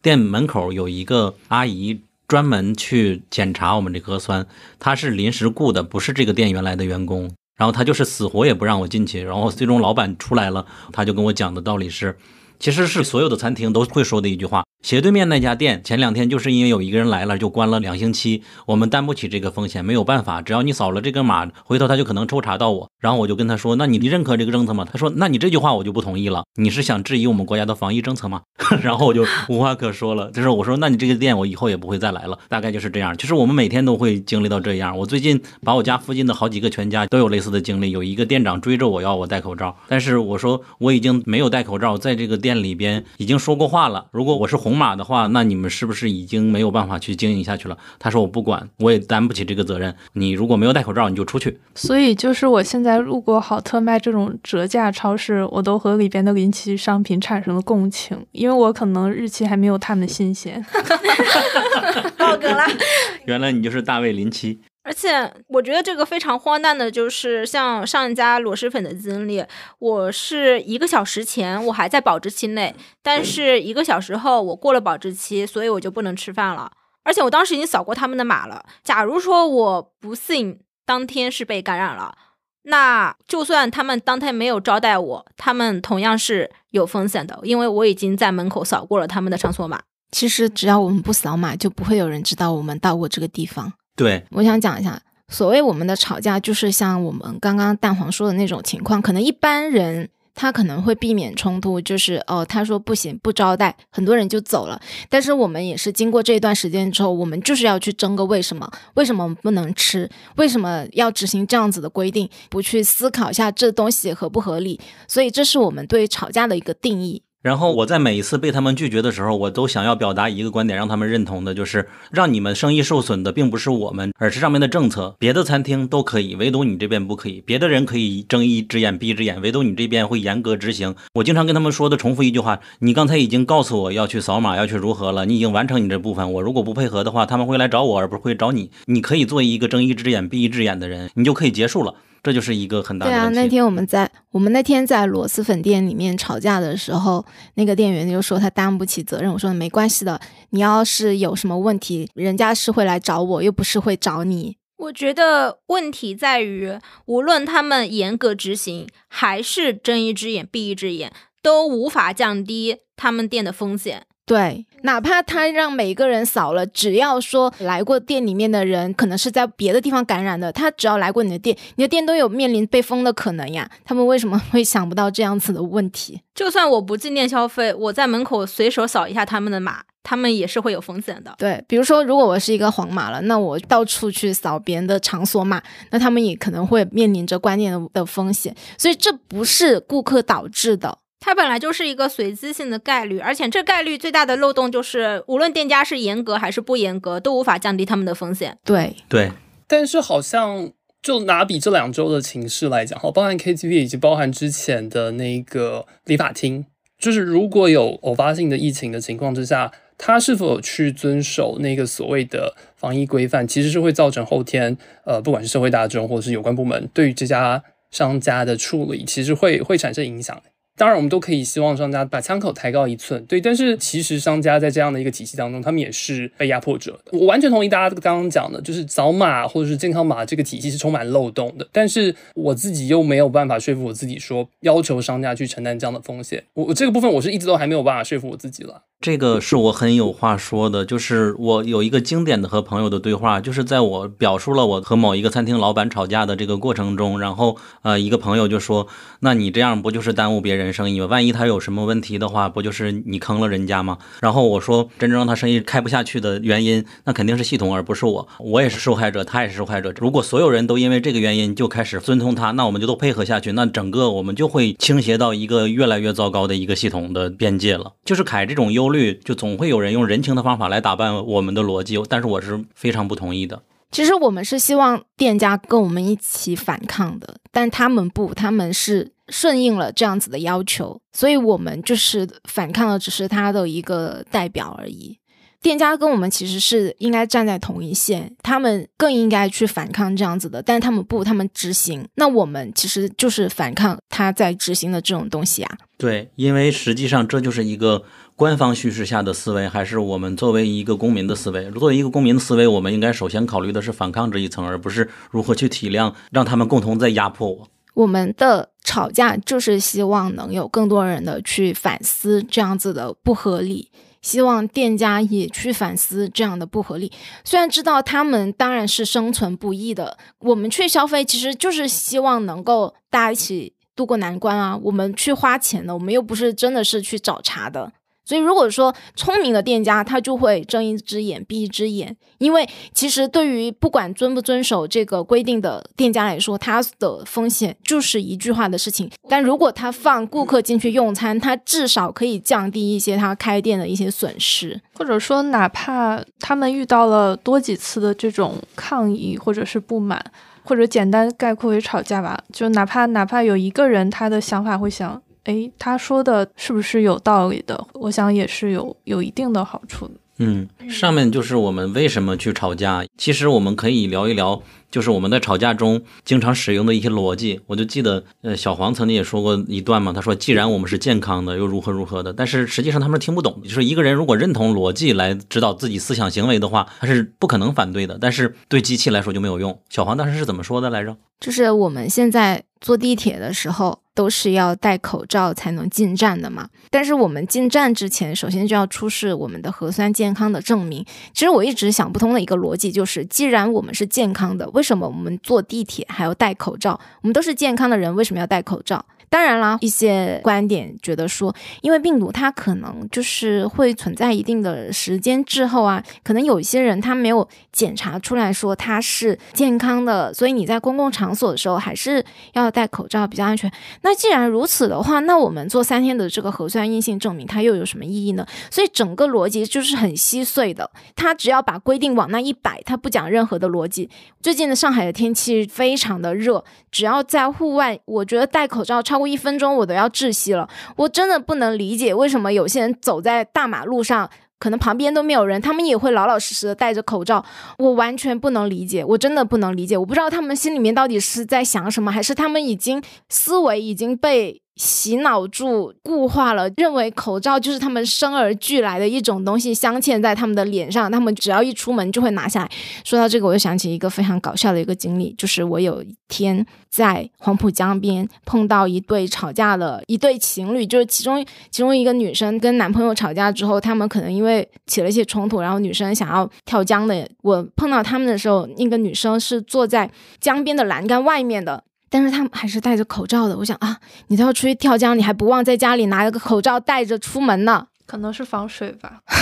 [0.00, 4.46] 店门口有一个阿姨专门去检查我们这核酸，
[4.78, 7.32] 她是临时雇的，不是这个店原来的员工。
[7.56, 12.16] 然后她就是死活也不让我进去，然后最终老板出来了，他就跟我讲的道理是，
[12.62, 14.62] 其实是所有的餐厅都会说的一句话。
[14.84, 22.88] 斜对面那家店前两天就是因为有一个人来了，就关了两星期，我们担不起这个风险，没有办法，只要你扫了这个码，回头他就可能抽查到我。
[23.00, 24.86] 然后我就跟他说，那你认可这个政策吗？
[24.92, 28.42] 他说，那你这句话我就不同意了，你是想质疑我们国家的防疫政策吗？
[28.80, 30.30] 然后我就无话可说了。
[30.30, 33.16] 就是我说，那你这个店我以后也不会再来了，大概就是这样。
[33.18, 34.96] 其实我们每天都会经历到这样。
[34.96, 44.06] 我最近把我家附近的好几个全家都有类似的经历，有一个店长追着我要我戴口罩，但是我说我已经没有戴口罩，在这个店里边已经说过话了。
[44.10, 47.78] 如果我是红马的话，那你们是不是已经没有办法去经营下去了？
[47.98, 49.94] 他说我不管，我也担不起这个责任。
[50.14, 51.60] 你如果没有戴口罩，你就出去。
[51.74, 60.64] 所以就是我现在路过好特卖这种折价超市，我都和里边的临期商品产生了共情，因为我可能日期还没有他们新鲜。
[62.18, 62.64] 爆梗了！
[63.26, 64.60] 原来你就是大卫林奇。
[64.84, 69.44] 而且我觉得这个非常荒诞的，就是像上一家螺蛳粉的经历，
[69.78, 76.72] 我是一个小时前我还在保质期内，但是一个小时后我过了保质期，所以我就不能吃饭了。
[77.04, 78.64] 而且我当时已经扫过他们的码了。
[78.82, 82.16] 假如说我不幸当天是被感染了，
[82.62, 89.82] 那就算他们当天没有招待我，他们同样是有风险的，因为我已经在门口扫过了他们的场所码。
[90.10, 93.72] 其实只要我们不扫码，就不会有人知道我们到过这个地方。
[93.96, 100.08] 对，我想讲一下，所谓我们的吵架，就是像我们刚刚蛋黄说的那种情况，可能一般人。
[100.34, 104.80] 他可能会避免冲突，就是哦，他说不行，不招待，很多人就走了。
[105.10, 108.66] 但是我们也是经过这一段时间之后，我们就是要去争个为什么？
[108.94, 110.08] 为什么我们不能吃？
[110.36, 112.26] 为什么要执行这样子的规定？
[112.48, 114.80] 不去思考一下这东西合不合理？
[115.06, 117.22] 所以这是我们对吵架的一个定义。
[117.42, 125.16] 然后我在每一次被他们拒绝的时候，我都想要表达一个观点，让他们认同的，就是让你们生意受损的并不是我们，而是上面的政策。
[125.18, 127.40] 别的餐厅都可以，唯独你这边不可以。
[127.40, 130.94] 别的人可以睁一只眼闭一只眼，唯独你这边会严格执行。
[131.14, 136.32] 我经常跟他们说的重复一句话：你刚才已经告诉我要去扫码，要去如何了，你已经完成你这部分。
[136.34, 138.70] 我如果不配合的话，他们会来找我，而不是会找你。
[138.86, 141.94] 你可以做一个睁一只眼闭一只眼的人，你就可以结束了。
[142.22, 143.40] 这就是一个很大的对啊，问题。
[143.40, 149.32] 那天我们在我们那天在螺蛳粉店里面吵架的时候，那个店员就说他担不起责任。
[149.32, 150.20] 我说没关系的，
[150.50, 154.56] 你要是有什么问题，人家是会来找我，又不是会找你。
[154.76, 156.72] 我觉得问题在于，
[157.06, 161.12] 无论他们严格执行，还是睁一只眼闭一只眼，
[161.42, 164.06] 都无法降低他们店的风险。
[164.24, 173.68] 对，哪怕他让每个人扫了，只要说来过店里面的人可能是在别的地方感染的，他只要来过你的店，你的店都有面临被封的可能呀。
[173.84, 176.22] 他们为什么会想不到这样子的问题？
[176.34, 181.34] 就算我不进店消费，我在门口随手扫一下他们的码，他们也是会有风险的。
[181.36, 185.60] 对，比如说，如果我是一个黄码了，那我到处去扫别人的场所码，
[185.90, 188.54] 那他们也可能会面临着关店的的风险。
[188.78, 190.98] 所以这不是顾客导致的。
[191.24, 198.58] 它本来就是一个随机性的概率，而且这概率最大的漏洞就是，无论店家是严格还是不严格，都无法降低他们的风险。
[198.64, 199.30] 对对，
[199.68, 206.66] 但是好像就拿比这两周的情势来讲，哈，包含 KTV 以及包含之前的那个理发厅，
[206.98, 217.62] 就是如果有偶发性的疫情的情况之下，他是否去遵守那个所谓的防疫规范，其实是会造成后天呃，不管是社会大众或者是有关部门对于这家
[217.92, 220.42] 商家的处理，其实会会产生影响。
[220.82, 223.40] 当然，我们都可以希望商家把枪口抬高一寸，对。
[223.40, 227.16] 但是其实商家在这样的一个体系当中，他们也是被压迫者的。
[227.16, 231.68] 我完全同意大家刚刚讲的，就是扫码或者是健康码这个体系是充满漏洞的。
[231.70, 236.42] 但是我自己又没有办法说服我自己说，要求商家去承担这样的风险。
[236.54, 238.82] 我我这个部分我是一直都还没有办法说服我自己了。
[239.02, 248.86] 这个是我很有话说的，就是我有一个经典的和朋友的对话，就是在我表述了我和某一个餐厅老板吵架的这个过程中，然后呃，一个朋友就说
[249.18, 251.06] ：“那你这样不就是耽误别人生意吗？
[251.06, 258.28] 万一他有什么问题的话，不就是你坑了人家吗？”然后我说：“真正让他生意开不下去的原因，那肯定是系统，而不是我。
[258.38, 259.92] 我也是受害者，他也是受害者。
[259.98, 267.94] 如果所有人都因为这个原因就开始遵从他，那我们就都配合下去，那整个我们就会倾斜到一个越来越糟糕的一个系统的边界了。
[268.04, 273.60] 就是凯这种优虑，就总会有人用人情的方法来打扮我们的逻辑，但是我是非常不同意的。
[273.90, 285.18] 其实我们是希望店家跟我们一起反抗的，但他们不，他们是顺应了这样子的要求，所以我们就是反抗的，只是他的一个代表而已。
[285.60, 292.08] 店家跟我们其实是应该站在同一线，他们更应该去反抗这样子的，但是他们不，他们执行。
[292.14, 295.78] 那我们其实就是反抗他在执行的这种东西啊。
[295.98, 298.02] 对，因为实际上这就是一个。
[298.42, 301.70] 官方叙事下的思维，还是我们作为一个公民的思维？
[301.70, 307.68] 作为一个公民的思维，我们应该首先考虑的是反抗这一层，而不是如何去体谅，让他们共同在压迫我。
[307.94, 317.12] 我们的吵架就是希望能有更多人的去反思这样子的不合理，希望店家也去反思这样的不合理。
[317.44, 324.76] 虽然知道他们当然是生存不易的，我们去消费其实就是希望能够大家一起度过难关啊。
[324.82, 327.92] 我们去花钱的，我们又不是真的是去找茬的。
[328.24, 339.10] 所以，如果说聪明的店家，他就会睁一只眼闭一只眼，因为其实对于不管遵不遵守这个规定的店家来说，他的风险就是一句话的事情。
[339.28, 350.24] 但如果他放顾客进去用餐，他至少可以降低一些他开店的一些损失，或者说，哪怕他们遇到了多几次的这种抗议或者是不满，
[350.62, 355.20] 或者简单概括为吵架吧，就哪怕哪怕有一个人他的想法会想。
[355.44, 357.86] 哎，他说的是不是有道理的？
[357.94, 360.10] 我想也是有有一定的好处。
[360.38, 363.04] 嗯，上面就是我们为什么去吵架。
[363.16, 364.62] 其实我们可以聊一聊，
[364.92, 367.60] 就是我们在吵架中经常使用的一些逻辑。
[367.66, 373.60] 我就记得，呃，小黄曾经也说过一段嘛，他说：“既然我们是健康的，又如何如何的。”但是实际上他们听不懂。
[373.64, 378.16] 就是一个人如果认同逻辑来指导自己思想行为的话，他是不可能反对的。
[378.20, 379.80] 但是对机器来说就没有用。
[379.88, 381.16] 小黄当时是怎么说的来着？
[381.40, 383.98] 就是我们现在坐地铁的时候。
[384.14, 386.68] 都是要戴口罩才能进站的嘛？
[386.90, 391.02] 但是我们进站之前，首先就要出示我们的核酸健康的证明。
[391.32, 396.98] 其实我一直想不通的一个逻辑就是，既然我们是健康的，为为什么我们坐地铁还要戴口罩？
[397.20, 399.04] 我们都是健康的人，为什么要戴口罩？
[399.32, 412.22] 当然啦，一些观点觉得说，因为病毒它可能就是会存在一定的时间滞后啊，可能有一些人他没有检查出来说他是健康的，所以你在公共场所的时候还是
[412.52, 413.72] 要戴口罩比较安全。
[414.02, 418.46] 那既然如此的话，那我们做三天的这个核酸阴性证明它又有什么意义呢？
[418.70, 424.10] 所以整个逻辑就是很稀碎的，它只要把规定往那一摆，它不讲任何的逻辑。
[424.42, 429.21] 最近的上海的天气非常的热，只要在户外，我觉得戴口罩超。
[429.26, 437.44] 一分钟我都要窒息了，我真的不能理解为什么有些人走在大马路上，可能旁边都没有人，他们也会老老实实的戴着口罩。
[437.78, 439.96] 我完全不能理解，我真的不能理解。
[439.96, 452.70] 我不知道他们心里面到底是在想什么，还是他们已经思维已经被洗脑住、固化了，认为口罩就是他们生而俱来的一种东西，镶嵌在他们的脸上，他们只要一出门就会拿下来。
[453.04, 467.24] 说到这个，我就想起一个非常搞笑的一个经历，就是我有一天在黄浦江边碰到一对吵架的一对情侣，就是其中其中一个女生跟男朋友吵架之后，他们可能因为起了一些冲突，然后女生想要跳江的。
[467.42, 470.10] 我碰到他们的时候，那个女生是坐在
[470.40, 471.84] 江边的栏杆外面的。
[472.12, 473.56] 但是他们还是戴着口罩的。
[473.56, 473.96] 我想啊，
[474.26, 477.86] 你都要出去跳江，你还不忘在家里拿了个口罩戴着出门呢？
[478.04, 479.22] 可能是防水吧。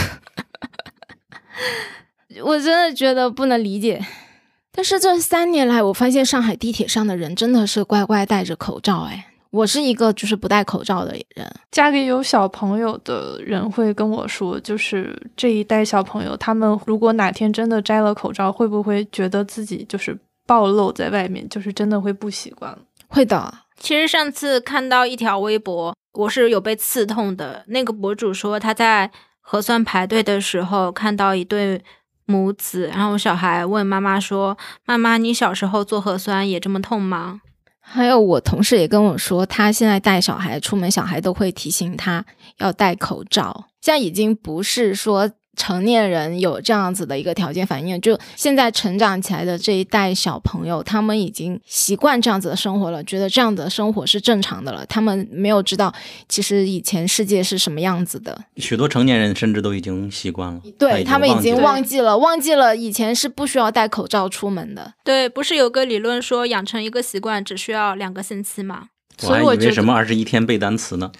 [2.44, 4.00] 我真的觉得不能理解。
[4.70, 9.00] 但是这三年来，我发现上海地铁上的人真的是乖乖戴着口罩。
[9.00, 11.52] 哎，我是一个就是不戴口罩的人。
[11.72, 20.16] 家里有小朋友的人会跟我说，就是这一代小朋友，他们如果哪天真的摘了口罩，会不会觉得自己就是？
[20.50, 22.76] 暴露在外面，就是真的会不习惯。
[23.06, 23.54] 会的。
[23.78, 27.64] 其实上次看到一条微博，我是有被刺痛的。
[27.68, 29.08] 那个博主说他在
[29.40, 31.80] 核酸排队的时候看到一对
[32.26, 37.42] 母子，然后小孩问妈妈说：“妈妈，你小时候做核酸也这么痛吗？”
[37.78, 42.24] 还有我同事也跟我说，他现在带小孩出门，小孩都会提醒他
[42.58, 43.66] 要戴口罩。
[43.80, 45.30] 现在已经不是说。
[45.56, 54.86] 成年人有这样子的一个条件反应，就现在成长起来的这一代小朋友，他们已经习惯这样子的生活了，觉得这样的生活是正常的了。
[54.86, 55.92] 他们没有知道，
[56.28, 58.38] 其实以前世界是什么样子的。
[58.56, 64.94] 许多成年人甚至都已经习惯了，对他们已经忘记了，忘记了以前是不需要戴口罩出门的。
[65.04, 68.86] 对，不是有个理论说养成一个习惯只需要两个星期吗？
[69.22, 71.12] 我还以为什么二十一天背单词呢？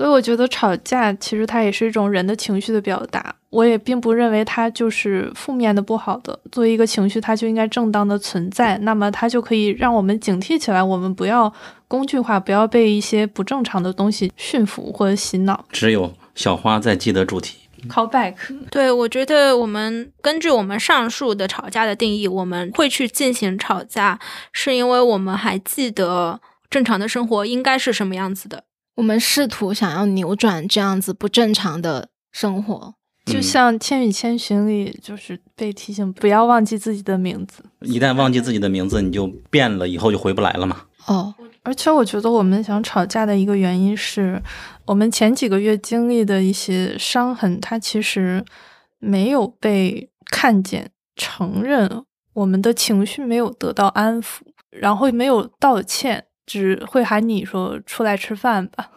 [0.00, 3.34] 所以我觉得吵架其实它也是一种人的情绪的表达。
[3.50, 6.40] 我也并不认为它就是负面的、不好的。
[6.50, 8.78] 作为一个情绪，它就应该正当的存在。
[8.78, 11.52] 那么它就可以让我们警惕起来，我们不要
[11.86, 15.66] 工具化，不要被一些不正常的东西驯服或者洗脑。
[15.70, 17.58] 只有小花在记得主题。
[17.86, 18.36] Call back。
[18.70, 24.18] 对，我觉得我们根据我们上述的吵架的定义，我们会去进行吵架，
[24.50, 26.40] 是因为我们还记得
[26.70, 28.64] 正常的生活应该是什么样子的。
[28.96, 37.62] 我们试图想要扭转这样子不正常的生活，就像《千与千寻》里，就是被提醒不要忘记自己的名字。
[37.80, 40.82] 一旦忘记自己的名字，你就变了，以后就回不来了嘛。
[41.06, 44.42] 哦，而且我觉得我们想吵架的一个原因是，
[44.84, 48.44] 我们前几个月经历的一些伤痕，它其实
[48.98, 56.26] 没有被看见、承认，我们的情绪没有得到安抚，然后没有道歉。
[56.50, 58.90] 只会喊你说出来吃饭吧，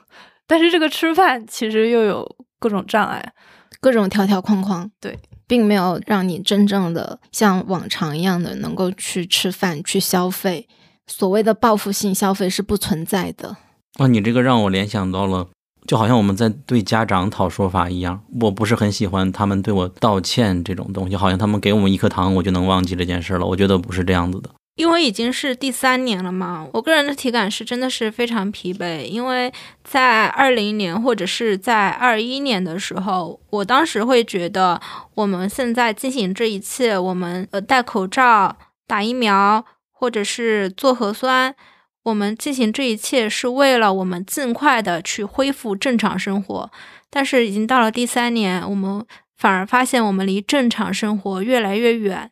[0.47, 2.27] 但是这个吃饭其实又有
[2.59, 3.33] 各种障碍，
[3.79, 10.67] 各种条条框框，对，并没有让你真正的像往常一样的能够去吃饭、去消费。
[11.05, 13.55] 所谓的报复性消费是不存在的。
[13.99, 15.47] 那，你这个让我联想到了，
[15.85, 18.23] 就好像我们在对家长讨说法一样。
[18.41, 23.45] 我不是很喜欢他们对我道歉这种东西，好像他们给我们一颗糖，我就能忘记这件事了。
[23.45, 24.49] 我觉得不是这样子的。
[24.75, 29.03] 因为已经是第三年了嘛，我个人的体感是真的是非常疲惫。
[29.05, 29.53] 因为
[29.83, 34.81] 在二零年或者是在二一年的时候，我当时会觉得
[35.13, 38.57] 我们现在进行这一切，我们呃戴口罩、
[38.87, 41.53] 打疫苗或者是做核酸，
[42.05, 46.71] 我们进行这一切是为了我们尽快的去恢复正常生活。
[47.11, 49.05] 但是已经到了第三年，我们
[49.37, 52.31] 反而发现我们离正常生活越来越远。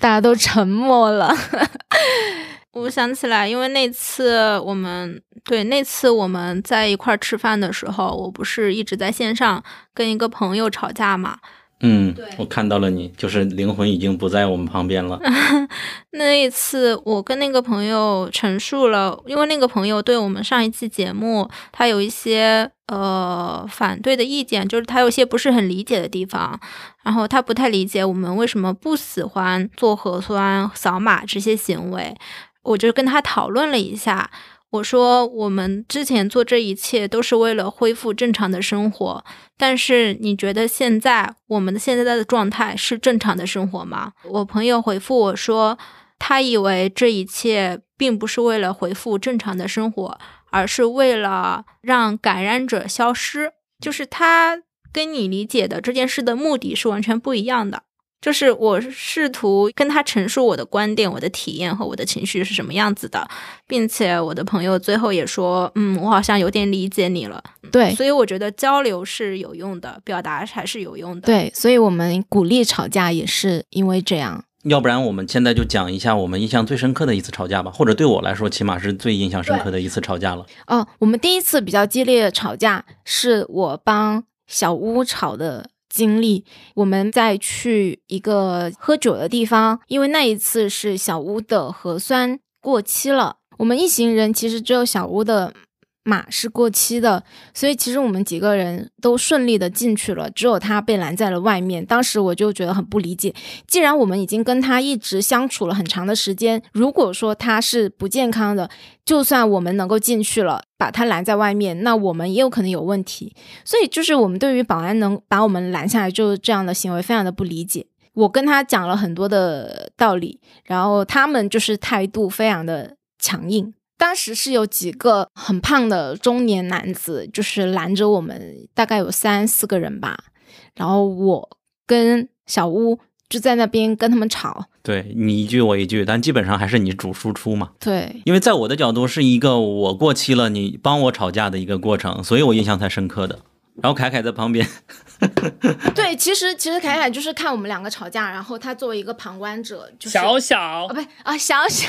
[0.00, 1.34] 大家都沉默了。
[2.72, 11.38] 我想起来，因为那次我们对那次我们在一块儿吃饭的时候，我不是一直在线上跟一个朋友吵架嘛。
[11.80, 15.20] 嗯，我看到了你，就是灵魂已经不在我们旁边了。
[16.10, 26.58] 那一次，我跟那个朋友陈述了，因为那个朋友对我们上一期节目，他有一些呃反对的意见，就是他有些不是很理解的地方，
[27.04, 32.16] 然后他不太理解我们为什么不喜欢做核酸、扫码这些行为，
[32.62, 34.28] 我就跟他讨论了一下。
[34.70, 39.24] 我说，我们之前做这一切都是为了恢复正常的生活，
[39.56, 44.12] 但是你觉得现在我们的现在的状态是正常的生活吗？
[44.24, 45.78] 我朋友回复我说，
[46.18, 50.18] 他以为这一切并不是为了恢复正常的生活，
[50.50, 54.62] 而是为了让感染者消失，就是他
[54.92, 57.84] 跟你理解的这件事的目的是完全不一样的。
[58.20, 63.28] 就是我试图跟他陈述我的观点、我的体验和我的情绪是什么样子的，
[63.66, 71.26] 并且我的朋友最后也说：“嗯，我好像有点理解你了。”对，所以我觉得交流是有用的，表达还是有用的。
[71.26, 74.44] 对，所以我们鼓励吵架也是因为这样。
[74.64, 80.44] 要不然我们现在就讲一下我们印象最深刻的一次吵架吧，或者对我来说，起码是最印象深刻的一次吵架了。
[80.66, 86.44] 哦，我们第一次比较激烈的吵架是我帮小屋吵的经历。
[86.74, 95.54] 我们在去一个喝酒的地方，因为那一次是小屋的核酸过期了，我们一行人其实只有小屋的。
[96.04, 97.22] 码是过期的，
[97.52, 101.84] 所以其实我们几个人都顺利的进去了，只有他被拦在了外面。
[101.84, 103.34] 当时我就觉得很不理解，
[103.66, 108.70] 既然我们已经跟他一直相处了很长的时间，如果说他是不健康的，
[109.04, 113.34] 就算我们能够进去了，把他拦在外面，那我们也有可能有问题。
[113.64, 117.86] 所以就是我们对于保安能把我们拦下来，就这样的行为非常的不理解。
[118.14, 123.74] 我跟他讲了很多的道理，然后他们就是态度非常的强硬。
[123.98, 130.16] 当时是有几个很胖的中年男子，就是拦着我们，大概有三四个人吧。
[130.76, 137.72] 然后我跟小乌就在那边跟他们吵，对你一句我一句，但基本上还是你主输出嘛。
[137.80, 143.40] 对，因为在我的角度是一个我过期了，你帮我吵架的一个过程，所以我印象才深刻的。
[143.82, 144.66] 然后凯凯在旁边，
[145.94, 151.88] 对，其实其实凯凯就是看我们两个吵架，然后他作为一个旁观者，就是小小啊，不啊，小小，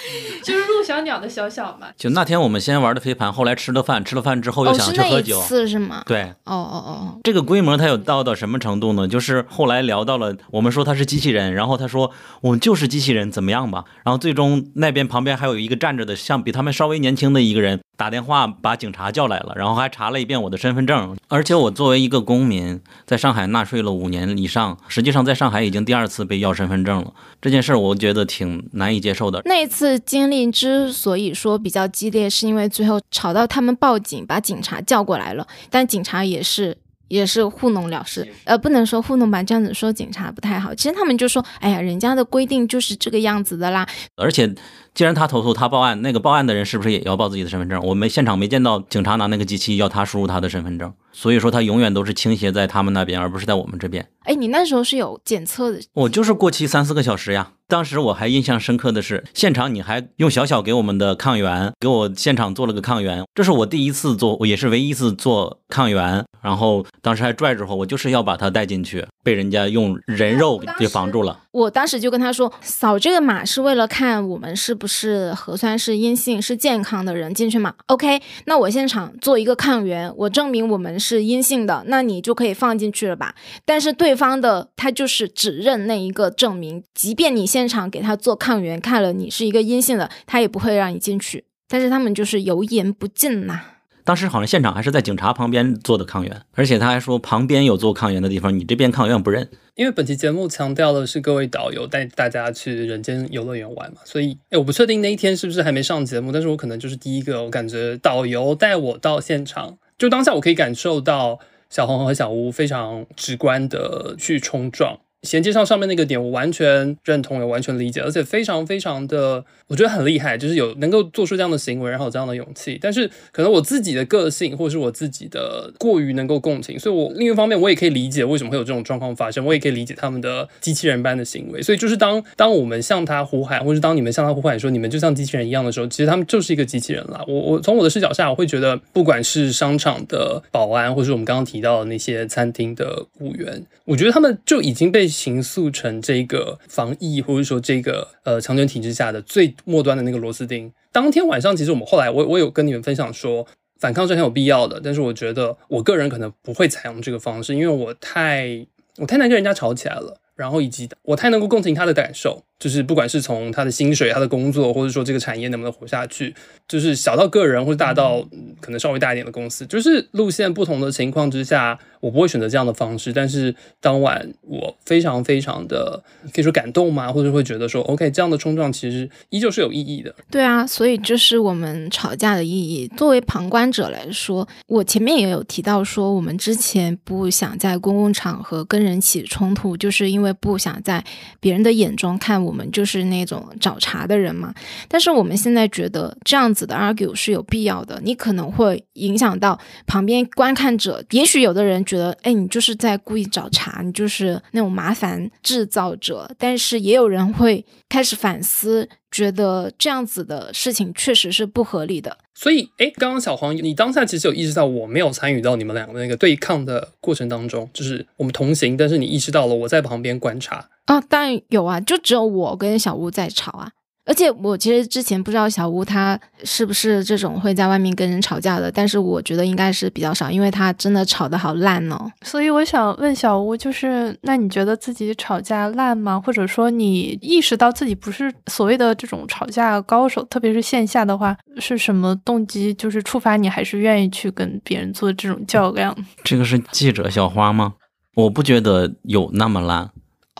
[0.44, 1.88] 就是陆小鸟的小小嘛。
[1.96, 6.02] 就那天我们先玩的飞盘，后来吃了饭，吃了饭之后又想去喝酒，是是吗？
[6.06, 9.08] 对，哦哦哦，这个规模它有到到什么程度呢？
[9.08, 12.10] 就是后来聊到了，我们说他是机器人，然后他说
[12.42, 13.84] 我们就是机器人，怎么样吧？
[14.04, 17.80] 然后最终那边旁边还有一个站着的，像比他们稍微年轻的一个人。
[17.96, 21.14] 打电话把警察叫来了，然后还查了一遍我的身份证。
[21.30, 27.12] 而且我作为一个公民，在上海纳税了五年以上，实际上在上海已经第二次被要身份证了。
[27.40, 29.40] 这件事儿我觉得挺难以接受的。
[29.44, 36.76] 那次经历之所以说比较激烈，是因为最后吵到他们报警，把警察叫过来了，但警察也是。
[37.10, 40.72] 也是糊弄了事，呃，不能说糊弄吧，这样子说警察不太好。
[40.72, 43.84] 其实他们就说，哎呀，人家的规定就是这个样子的啦。
[44.14, 44.48] 而且，
[44.94, 47.80] 既然他投诉，他报案，那个报案的人是不是也要报自己的身份证？
[47.84, 54.08] 我们现场没见到警察拿那个机器要他输入他的身份证，所以说他永远都是倾斜在他们那边，而不是在我们这边。
[54.24, 55.80] 哎，你那时候是有检测的？
[55.94, 57.52] 我就是过期三四个小时呀。
[57.66, 66.24] 当时我还印象深刻的是，现场你还用小小给我们的抗原给我现场做了个抗原，这是我第一次做，也是唯一一次做抗原。
[66.42, 71.38] 然后当时还拽着我，我就是要把它带进去，被人家用人肉给防住了。
[71.52, 83.34] 我当时就跟他说，扫这个码是为了看我们是不是核酸是阴性、是健康的人进去嘛？OK，那我现场做一个抗原，我证明我们是阴性的，那你就可以放进去了吧？
[83.66, 91.44] 但是对方的他就是只认那一个证明，即便你现场给他做抗原，看了你是一个阴性的，他也不会让你进去。
[91.68, 93.60] 但是他们就是油盐不进呐。
[94.04, 99.48] 当时好像现场还是在警察旁边做的抗原，而且他还说旁边有做抗原的地方，你这边抗原不认。
[99.76, 111.38] 因为本期节目强调的是各位导游带大家去人间游乐园玩嘛，所以哎，我不确定那一天是不是还没上节目，但是我可能就是第一个，我感觉导游带我到现场，就当下我可以感受到
[111.70, 114.98] 小红和小吴非常直观的去冲撞。
[115.22, 122.78] 衔接上上面那个点，我完全认同，也完全理解，而且非常非常的，我觉得很厉害，就是有能够做出这样的行为，然后有这样的勇气。
[122.80, 131.60] 但是可能我自己的个性，或者是我自己的过于能够共情，所以我另一方面我也可以理解为什么会有这种状况发生，我也可以理解他们的机器人般的行为。
[131.60, 137.22] 所以就是当当我们向他呼喊，或是当你们向他呼喊说你们就像机器人一样的时候，其实他们就是一个机器人了。
[137.28, 145.09] 我我从我的视角下，我会觉得不管是商场的保安，或是我们刚刚提到的那些餐厅的雇员，我觉得他们就已经被。
[145.10, 150.72] 形塑成这个防疫或者说这个呃强权体制下的最末端的那个螺丝钉。
[150.92, 153.46] 当天晚上，其实我们后来我我有跟你们分享说，
[153.78, 158.66] 反抗是很有必要的，但是我觉得我个人可能不会采用这个方式，因为我太
[158.98, 162.44] 我太难跟人家吵起来了，然后以及我太能够共情他的感受。
[162.60, 166.34] 就是不管是从他的薪水、他的工作，或者说这个产业能不能活下去，
[166.68, 168.22] 就是小到个人，或者大到
[168.60, 173.14] 可能稍微大一点的公司，就是路线不同的情况之下，我不会选择这样的方式。
[173.14, 176.02] 但是当晚我非常非常的
[176.34, 180.14] 可以说感动嘛，或者会觉得说，OK，这样的冲撞其实依旧是有意义的。
[180.30, 182.86] 对啊，所以这是我们吵架的意义。
[182.94, 191.02] 作为旁观者来说，我前面也有提到说，我们之前不想在公共场合跟人起冲突，就是因为不想在
[191.40, 192.49] 别人的眼中看我。
[192.50, 194.52] 我们就是那种找茬的人嘛，
[194.88, 198.00] 但是我们现在觉得这样子的 argue 是有必要的。
[198.02, 206.28] 你可能会影响到旁边观看者，也许有的人觉得，哎，你就是在故意找茬，你就是那种麻烦制造者。
[206.36, 208.88] 但是也有人会开始反思。
[209.20, 212.16] 觉得这样子的事情确实是不合理的。
[212.34, 220.70] 所以，哎，刚刚小黄，你当下其实有意识到我没有参与到你们两个那个对抗的过程当中，就是我们同行，但是你意识到了我在旁边观察。
[220.86, 223.72] 啊，当然有啊，就只有我跟小吴在吵啊。
[224.10, 232.10] 而且我其实之前不知道小吴他是不是这种会在外面跟人吵架的，但是我觉得应该是比较少，因为他真的吵得好烂哦。
[232.22, 236.20] 所以我想问小吴，就是那你觉得自己吵架烂吗？
[236.20, 245.96] 或者说你意识到自己不是所谓的这种吵架高手，特别是线下的话，是什么动机就是触发你还是愿意去跟别人做这种较量？
[246.24, 247.74] 这个是记者小花吗？
[248.16, 249.88] 我不觉得有那么烂。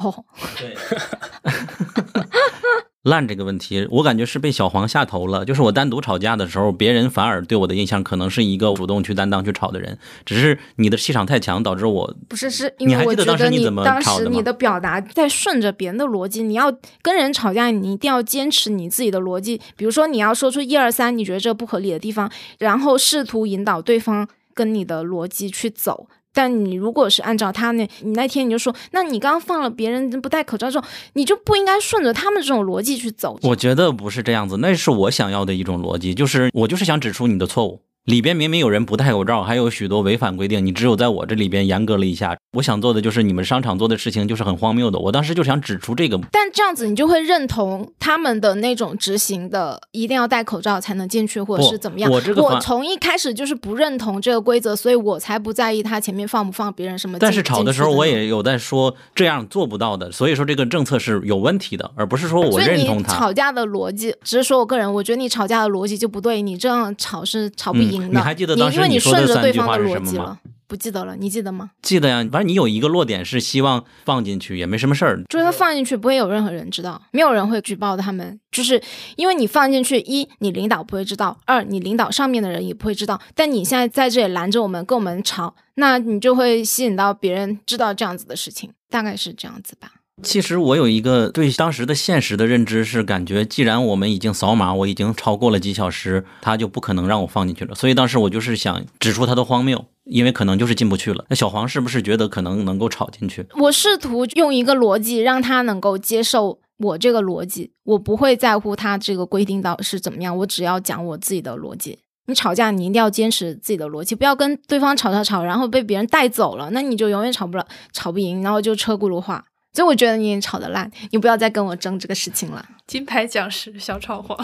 [0.02, 0.24] 哦，
[0.58, 0.74] 对。
[3.02, 5.42] 烂这个问题，我感觉是被小黄下头了。
[5.44, 9.98] 就是我单独吵架的时候，别人反而对我的印象可能是一个主动去担当去吵的人。
[10.26, 16.42] 只是你的气场太强，导致我不是是因为我觉得你当时你的表达在顺着别人的逻辑。
[16.42, 16.70] 你要
[17.00, 19.58] 跟人吵架，你一定要坚持你自己的逻辑。
[19.76, 26.06] 比如说，你要说出一二三，你觉得这不合理的地方，然后试图引导对方跟你的逻辑去走。
[26.32, 33.38] 但你如果是按照他那，你那天你就说，那你刚刚放了别人不戴口罩之后，你就不应该顺着他们这种逻辑去走。
[33.42, 37.82] 我觉得不是这样子，那是我想要的一种逻辑，就是我就是想指出你的错误。
[38.04, 42.36] 里边明明有人不戴口罩，还有许多违反规定，你只有在我这里边严格了一下。
[42.56, 44.98] 我想做的就是你们商场做的事情就是很荒谬的。
[44.98, 46.18] 我当时就想指出这个。
[46.32, 52.10] 但这样子你就会认同他们的那种执行的，一定要戴口罩才能进去，或者是怎么样？
[52.10, 57.18] 我这个我从一开始就是不认同这个规则，所以我才不在意他前面放不放别人什么。
[57.20, 63.14] 但是吵的时候我也有在说这样做不到的，所以说这个政策是有问题的，而不是说我认同他。
[63.14, 68.14] 吵架的逻辑只是说我个人，我觉得你吵架的逻辑就不对，你这样吵是吵不赢的。
[68.14, 68.76] 你还记得当时？
[68.76, 71.70] 因为你顺着对方的逻辑了，不记得了，你记得吗？
[71.82, 75.22] 记得呀，反正你有一个落点是希望放进去，也没什么事儿。
[75.28, 78.80] 就是他放进去不会有任何人知道，没有人会举报他们，就是
[79.16, 83.20] 因为你放进去，一你领导不会知道，二你领导上面的人也不会知道。
[83.34, 89.92] 但你现在在这里拦着我们，跟我们吵，那你就会吸引到别人知道这样子的事情，大概是这样子吧。
[90.22, 97.74] 其实我有一个对当时的现实的认知是，感觉既然我们已经扫码，我已经超过了几小时，他就不可能让我放进去了。
[97.74, 101.24] 所以当时我就是想指出他的荒谬，因为可能就是进不去了。
[101.28, 103.46] 那小黄是不是觉得可能能够吵进去？
[103.56, 111.98] 我试图用一个逻辑让他能够接受我这个逻辑，我不会在乎他这个规定到是怎么样，我只要讲我自己的逻辑。
[112.26, 119.44] 你吵架，你一定要坚持自己的逻辑，不要跟对方吵吵吵，然后被别人带走了，那你就永远吵不了，吵不赢，然后就车轱辘话。
[119.72, 122.64] 所以我觉得你吵得烂，你不要再跟我争这个事情了。
[122.86, 124.36] 金牌讲师小炒黄，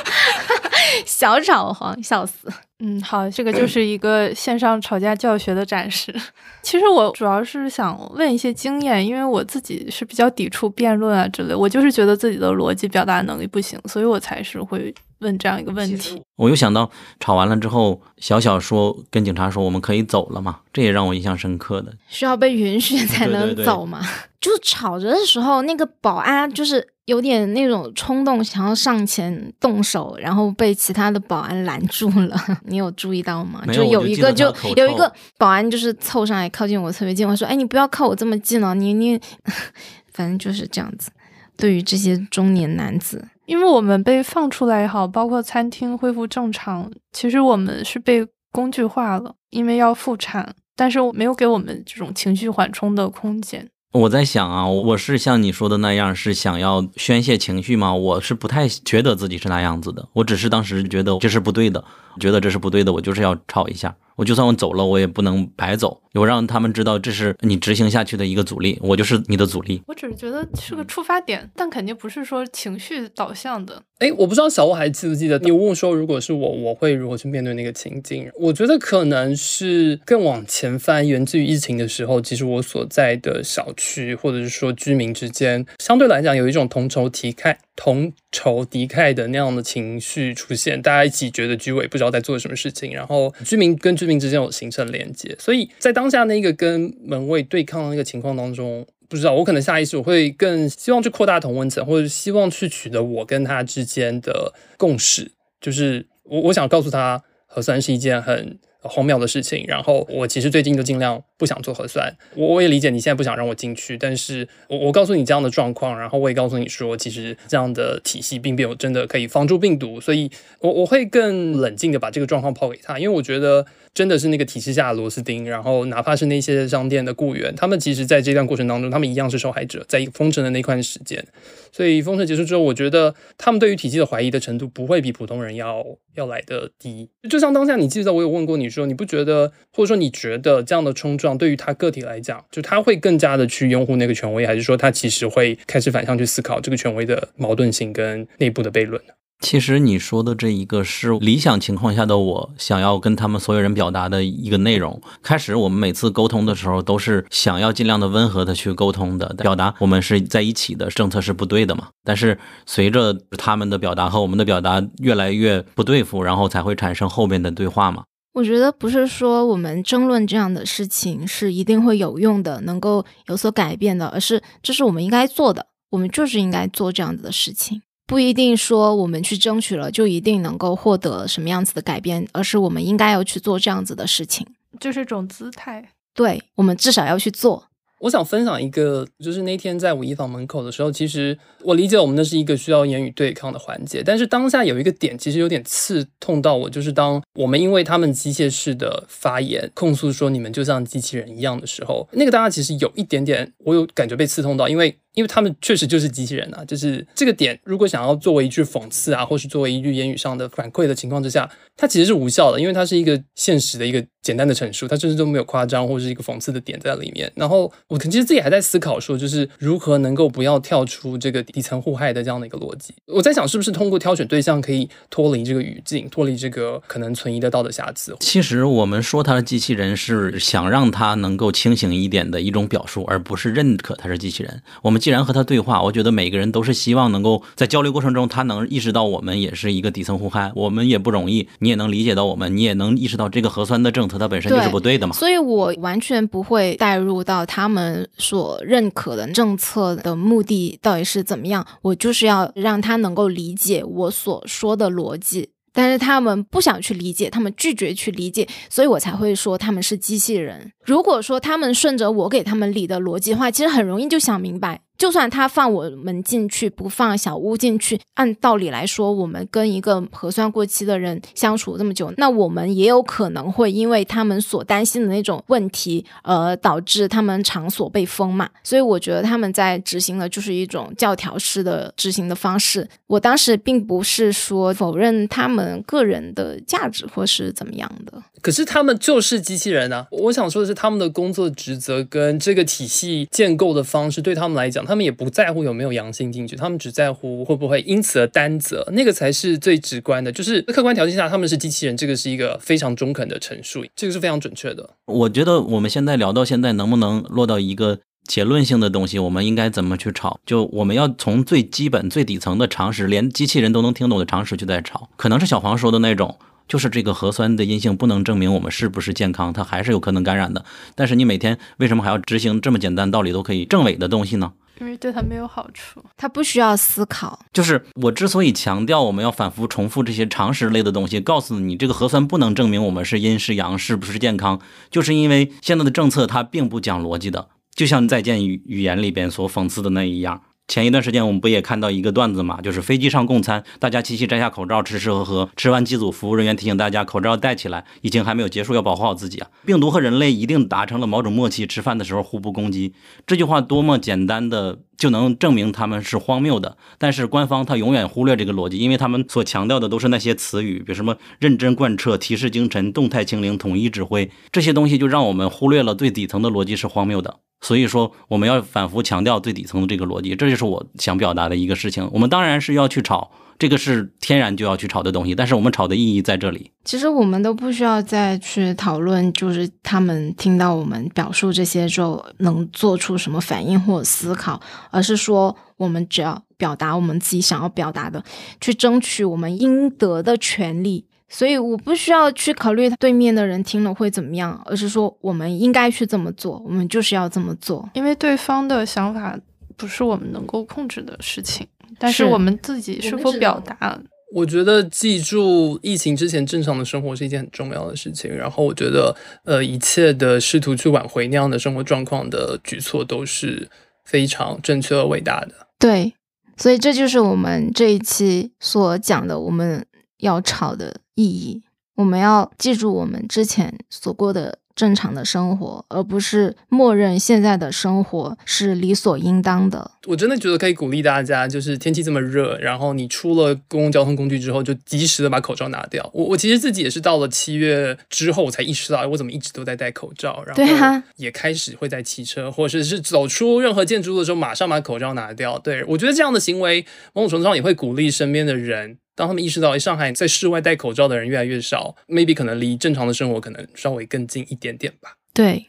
[1.06, 2.52] 小炒黄，笑死。
[2.80, 6.14] 嗯，好，这个就是一个线上吵架教学的展示。
[6.62, 16.22] 其实我主要是想问一些经验，因为我自己是比较抵触辩论啊之类，我就是觉得自己的逻辑表达能力不行，所以我才是会问这样一个问题。
[16.36, 16.90] 我又想到
[17.20, 21.92] 吵完了之后，小小说跟警察说我们可以走了嘛，这也让我印象深刻的。
[22.08, 24.00] 需要被允许才能 走吗？
[24.40, 26.88] 就吵着的时候，那个保安就是。
[27.06, 32.36] 有点那种冲动，想要上前动手，然后被其他的保安拦住了。
[32.66, 33.62] 你有注意到吗？
[33.72, 39.16] 就有一个，就有一个保安就是凑上来靠近我特别近，我说：“哎，你不要靠我这么近了，你你，
[40.14, 41.12] 反正就是这样子。”
[41.56, 53.68] 对于这些中年男子，因为我们被放出来也好，包括餐厅恢复正常，其实我们是被工具化了，因为要复产，但是我没有给我们这种情绪缓冲的空间。
[53.92, 57.94] 我在想啊，我是像你说的那样，是想要宣泄情绪吗？
[57.94, 61.82] 我是不太觉得自己是那样子的，我只是当时觉得这是不对的，
[62.20, 63.94] 觉得这是不对的，我就是要吵一下。
[64.16, 66.00] 我就算我走了，我也不能白走。
[66.14, 69.82] 我让他们知道，这是你执行下去的一个阻力，我就是你的阻力。
[69.86, 73.82] 我只是觉得是个出发点，但肯定不是说情绪导向的。
[73.98, 78.30] 哎，我不知道小欧还记不记得，你问我说，如果是我，我会如何去面对那个情境？
[78.36, 87.54] 我觉得可能是更往前翻，源自于疫情的时候，其实我所在的小区或者是说居民之间，相对来讲有一种同仇敌忾。
[87.78, 108.58] 同仇敌忾的那样的情绪出现，大家一起觉得居委不知道在做什么事情，然后居民跟居民之间有形成连接，所以在当下那个跟门卫对抗的那个情况当中，不知道我可能下意识我会更希望去扩大同温层，或者希望去取得我跟他之间的共识，就是我我想告诉他核酸是一件很。
[108.88, 109.64] 荒谬的事情。
[109.66, 112.16] 然后我其实最近就尽量不想做核酸。
[112.34, 120.30] 我我也理解你现在不想让我进去，但是我我告诉你这样的状况，然后我也告诉你说，其实这样的体系并没有真的可以防住病毒，所以
[120.60, 123.66] 我我会更冷静的把这个状况抛给他，因为我觉得。
[123.96, 131.26] 真的是那个体系下的螺丝钉，然后哪怕是那些商店的雇员，他们其实在这段过程当中，他们一样是受害者，在封城的那段时间。
[131.72, 135.82] 所以封城结束之后，我觉得他们对于体系的怀疑的程度不会比普通人要
[136.14, 137.08] 要来的低。
[137.30, 149.14] 就像当下你记得我有问过你就，你不觉得，或者说你觉得这样的冲撞对于他个体来讲，就他会更加的去拥护那个权威，还是说他其实会开始反向去思考这个权威的矛盾性跟内部的悖论呢？
[149.40, 154.98] 其实你说的这一个是理想情况下的我想要跟他们所有人表达的一个内容。
[155.22, 161.88] 开始我们每次沟通的时候都是想要尽量的温和的去沟通的，表达我们是在一起的，政策是不对的嘛。
[162.02, 168.04] 但是随着他们的表达和我们的表达越来越不对付，然后才会产生后面的对话嘛。
[168.36, 177.80] 我觉得不是说我们争论这样的事情是一定会有用的，能够有所改变的，而是这是我们应该做的，我们就是应该做这样子的事情。
[178.06, 184.46] 不一定说我们去争取了就一定能够获得什么样子的改变，而是我们应该要去做这样子的事情，
[184.78, 185.88] 就是一种姿态。
[186.14, 187.68] 对我们至少要去做。
[188.00, 204.96] 我想分享一个，就是那天在五一坊门口的时候，其实我理解我们那是一个需要言语对抗的环节，但是当下有一个点其实有点刺痛到我，就是当我们因为他们机械式的发言控诉说你们就像机器人一样的时候，那个当下其实有一点点我有感觉被刺痛到，因为。
[205.16, 217.32] 因为他们确实就是机器人啊，就是这个点，如果想要作为一句讽刺啊，或是作为一句言语上的反馈的情况之下，它其实是无效的，因为它是一个现实的一个简单的陈述，它甚至都没有夸张或是一个讽刺的点在里面。
[217.34, 222.92] 然后我其实自己还在思考说，就是如何能够不要跳出这个底层互害的这样的一个逻辑。
[223.06, 228.16] 我在想，是不是通过挑选对象可以脱离这个语境，脱离这个可能存疑的道德瑕疵？
[228.18, 234.62] 其实我们说他的机器人是想让他能够清醒一点的一种表述，而不是认可他是机器人。
[234.82, 245.14] 我们既然和他对话，我觉得每个人都是希望能够在交流过程中，他能意识到我们也是一个底层互害，我们也不容易，你也能理解到我们，你也能意识到这个核酸的政策它本身就是不对的嘛。
[245.14, 255.50] 所以我完全不会带入到他们们所认可的政策的目的到底是怎么样，我就是要让他能够理解我所说的逻辑。
[255.72, 260.72] 但是他们不想去理解，他们拒绝去理解，所以我才会说他们是机器人。
[260.82, 264.80] 如果说他们顺着我给他们理的逻辑的话，其实很容易就想明白。
[264.98, 278.48] 就算他放我们进去，不放小屋进去，按道理来说，我们跟一个核酸过期的人相处这么久，那我们也有可能会因为他们所担心的那种问题，而导致他们场所被封嘛。
[278.62, 282.88] 所以我觉得他们在执行的就是一种教条式的执行的方式。
[283.06, 290.06] 我当时并不是说否认他们个人的价值或是怎么样的，可是他们就是机器人啊！
[290.10, 294.85] 我想说的是，他们的工作职责跟这个体系建构的方式，对他们来讲。
[294.86, 300.30] 他们也不在乎有没有阳性进去，他们只在乎会不会因此而担责，那个才是最直观的。
[300.32, 304.90] 就是客观条件下他们是机器人，这个是一个非常中肯的陈述，这个是非常准确的。
[305.06, 309.18] 我觉得我们现在聊到现在，能不能落到一个结论性的东西？
[309.18, 310.38] 我们应该怎么去吵？
[310.46, 315.10] 就我们要从最基本、最底层的常识，连机器人都能听懂的常识去在吵。
[315.16, 316.36] 可能是小黄说的那种。
[316.68, 320.64] 就是这个核酸的阴性不能证明我们是不是健康，它还是有可能感染的。
[320.96, 324.52] 但是你每天为什么还要执行这么简单道理都可以证伪的东西呢？
[324.80, 327.38] 因为对他没有好处，他不需要思考。
[327.52, 334.60] 就是我之所以强调我们要反复重复这些常识类的东西，告诉你这个核酸不能证明我们是阴是阳是不是健康，
[334.90, 340.42] 就是因为现在的政策它并不讲逻辑的，就像再见语语言里边所讽刺的那一样。
[340.68, 349.48] 前一段时间我们不也看到一个段子嘛，就是飞机上供餐，大家齐齐摘下口罩，吃吃喝喝，吃完机组服务人员提醒大家口罩戴起来，疫情还没有结束，要保护好自己啊！
[349.64, 352.94] 病毒和人类一定达成了某种默契，吃饭的时候互不攻击。
[353.26, 367.36] 这句话多么简单的就能证明他们是荒谬的，但是官方他永远忽略这个逻辑，因为他们所强调的都是那些词语，比如什么认真贯彻、提示精神、动态清零、统一指挥这些东西，就让我们忽略了最底层的逻辑是荒谬的。
[367.60, 372.08] 所以说，我们要反复强调最底层的这个逻辑，这就是我想表达的一个事情。
[372.12, 375.34] 我们当然是要去吵，这个是天然就要去吵的东西。
[375.34, 376.70] 但是我们吵的意义在这里。
[376.84, 388.22] 其实我们都不需要再去讨论，就是他们听到我们表述这些之后能做出什么反应或思考，而是说我们只要表达我们自己想要表达的，
[388.60, 391.06] 去争取我们应得的权利。
[391.28, 399.38] 所以我不需要去考虑对面的人听了会怎么样，而是说我们应该去这么做，我们就是要这么做，因为对方的想法
[399.76, 401.66] 不是我们能够控制的事情，
[401.98, 404.00] 但是我们自己是否表达。
[404.34, 408.28] 我觉得记住疫情之前正常的生活是一件很重要的事情。
[408.34, 413.70] 然后我觉得，呃，一切的试图去挽回那样的生活状况的举措都是
[414.04, 415.68] 非常正确而伟大的。
[415.78, 416.12] 对，
[416.56, 419.86] 所以这就是我们这一期所讲的，我们
[420.18, 421.64] 要吵的意义。
[421.96, 424.60] 我们要记住我们之前所过的。
[424.76, 429.92] 正常的生活，而不是默认现在的生活是理所应当的。
[430.06, 436.06] 我真的觉得可以鼓励大家，就是天气这么热，然后你出了公共交通工具之后，就及时的把口罩拿掉。
[436.12, 445.58] 我我其实自己也是到了七月之后，我才意识到，我怎么一直都在戴口罩，然后也开始会在骑车或者是走出任何建筑物的时候，马上把口罩拿掉。
[445.58, 446.84] 对我觉得这样的行为，
[447.14, 448.98] 某种程度上也会鼓励身边的人。
[449.16, 455.16] 当他们意识到，上海在室外戴口罩的人越来越少，maybe 可能离正常的生活可能稍微更近一点点吧。
[455.32, 455.66] 对，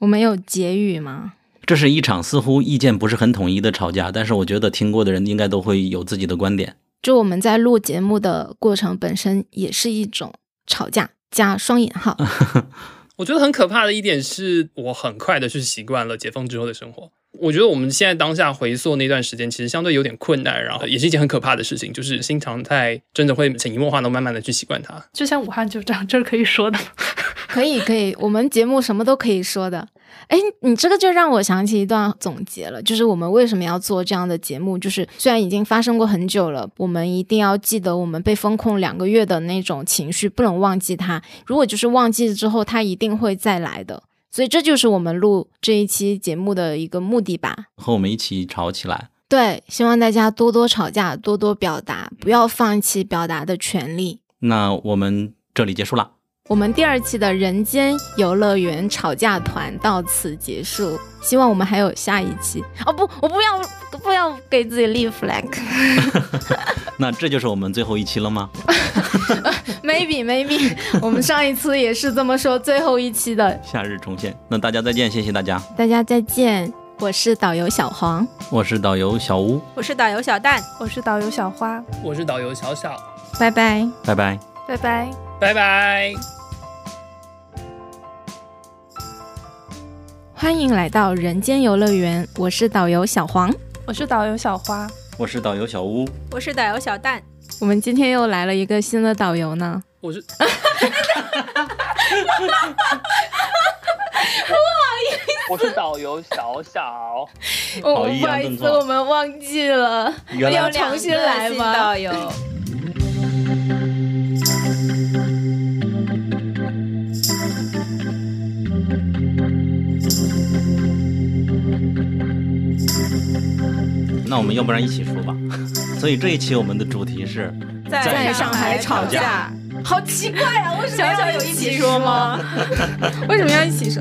[0.00, 1.34] 我们有结语吗？
[1.64, 6.76] 这是一场似乎意见不是很统一的吵架，但是我觉得听过的人应该都会有自己的观点。
[7.00, 10.34] 就我们在录节目的过程本身也是一种
[10.66, 12.16] 吵架，加双引号。
[13.18, 17.12] 我觉得很可怕的一点是我很快的去习惯了解封之后的生活。
[17.38, 25.02] 我觉得我们现在当下回溯那段时间，其实相对有点困难，然后也是一件很可怕的事情，就是新常态真的会潜移默化的慢慢的去习惯它。
[25.12, 26.84] 就像武汉就这样，这是可以说的吗？
[27.48, 29.88] 可以，可以，我们节目什么都可以说的。
[30.26, 34.76] 哎，你这个就让我想起一段总结了，就是我们为什么要做这样的节目？
[34.76, 41.22] 就是虽然已经发生过很久了，我们一定要记得我们被封控两个月的那种情绪，不能忘记它。
[41.46, 44.02] 如果就是忘记了之后，它一定会再来的。
[44.30, 49.10] 所以这就是我们录这一期节目的一个目的吧，和我们一起吵起来。
[49.28, 54.20] 对，希望大家多多吵架，多多表达，不要放弃表达的权利。
[54.40, 56.12] 那我们这里结束了。
[56.48, 62.64] 我们第二期的人间游乐园吵架团到此结束，希望我们还有下一期。
[62.86, 63.60] 哦不，我不要
[64.02, 65.44] 不要给自己立 flag。
[66.98, 68.50] 那这就是我们最后一期了吗？
[69.84, 74.36] Maybe maybe， 我们上一次也是这么说，最后一期的夏日重现。
[74.48, 75.60] 那大家再见，谢谢大家。
[75.76, 82.96] 大家再见，我是导游小黄，我是导游小吴，我是导游小蛋，我是导游小花，我是导游小小。
[83.38, 85.10] 拜拜，拜拜，拜拜，
[85.40, 86.12] 拜拜。
[90.34, 93.50] 欢迎来到人间游乐园，我是导游小黄，
[93.86, 94.86] 我是导游小花，
[95.16, 97.22] 我是导游小屋，我是导游小蛋。
[97.58, 99.82] 我们今天又来了一个新的导游呢。
[100.02, 100.46] 我是，不好
[105.00, 107.26] 意思，我是导游小小。
[107.82, 111.74] 哦，不好意思，我们忘记了，要重新来吗？
[111.74, 112.12] 导游。
[124.30, 125.36] 那我们要不然一起说吧。
[125.98, 127.52] 所以这一期我们的主题是
[127.90, 129.50] 在上海吵架，
[129.82, 130.78] 好奇怪啊！
[130.80, 132.38] 为什么要有一起说吗？
[133.28, 134.00] 为什么要一起说？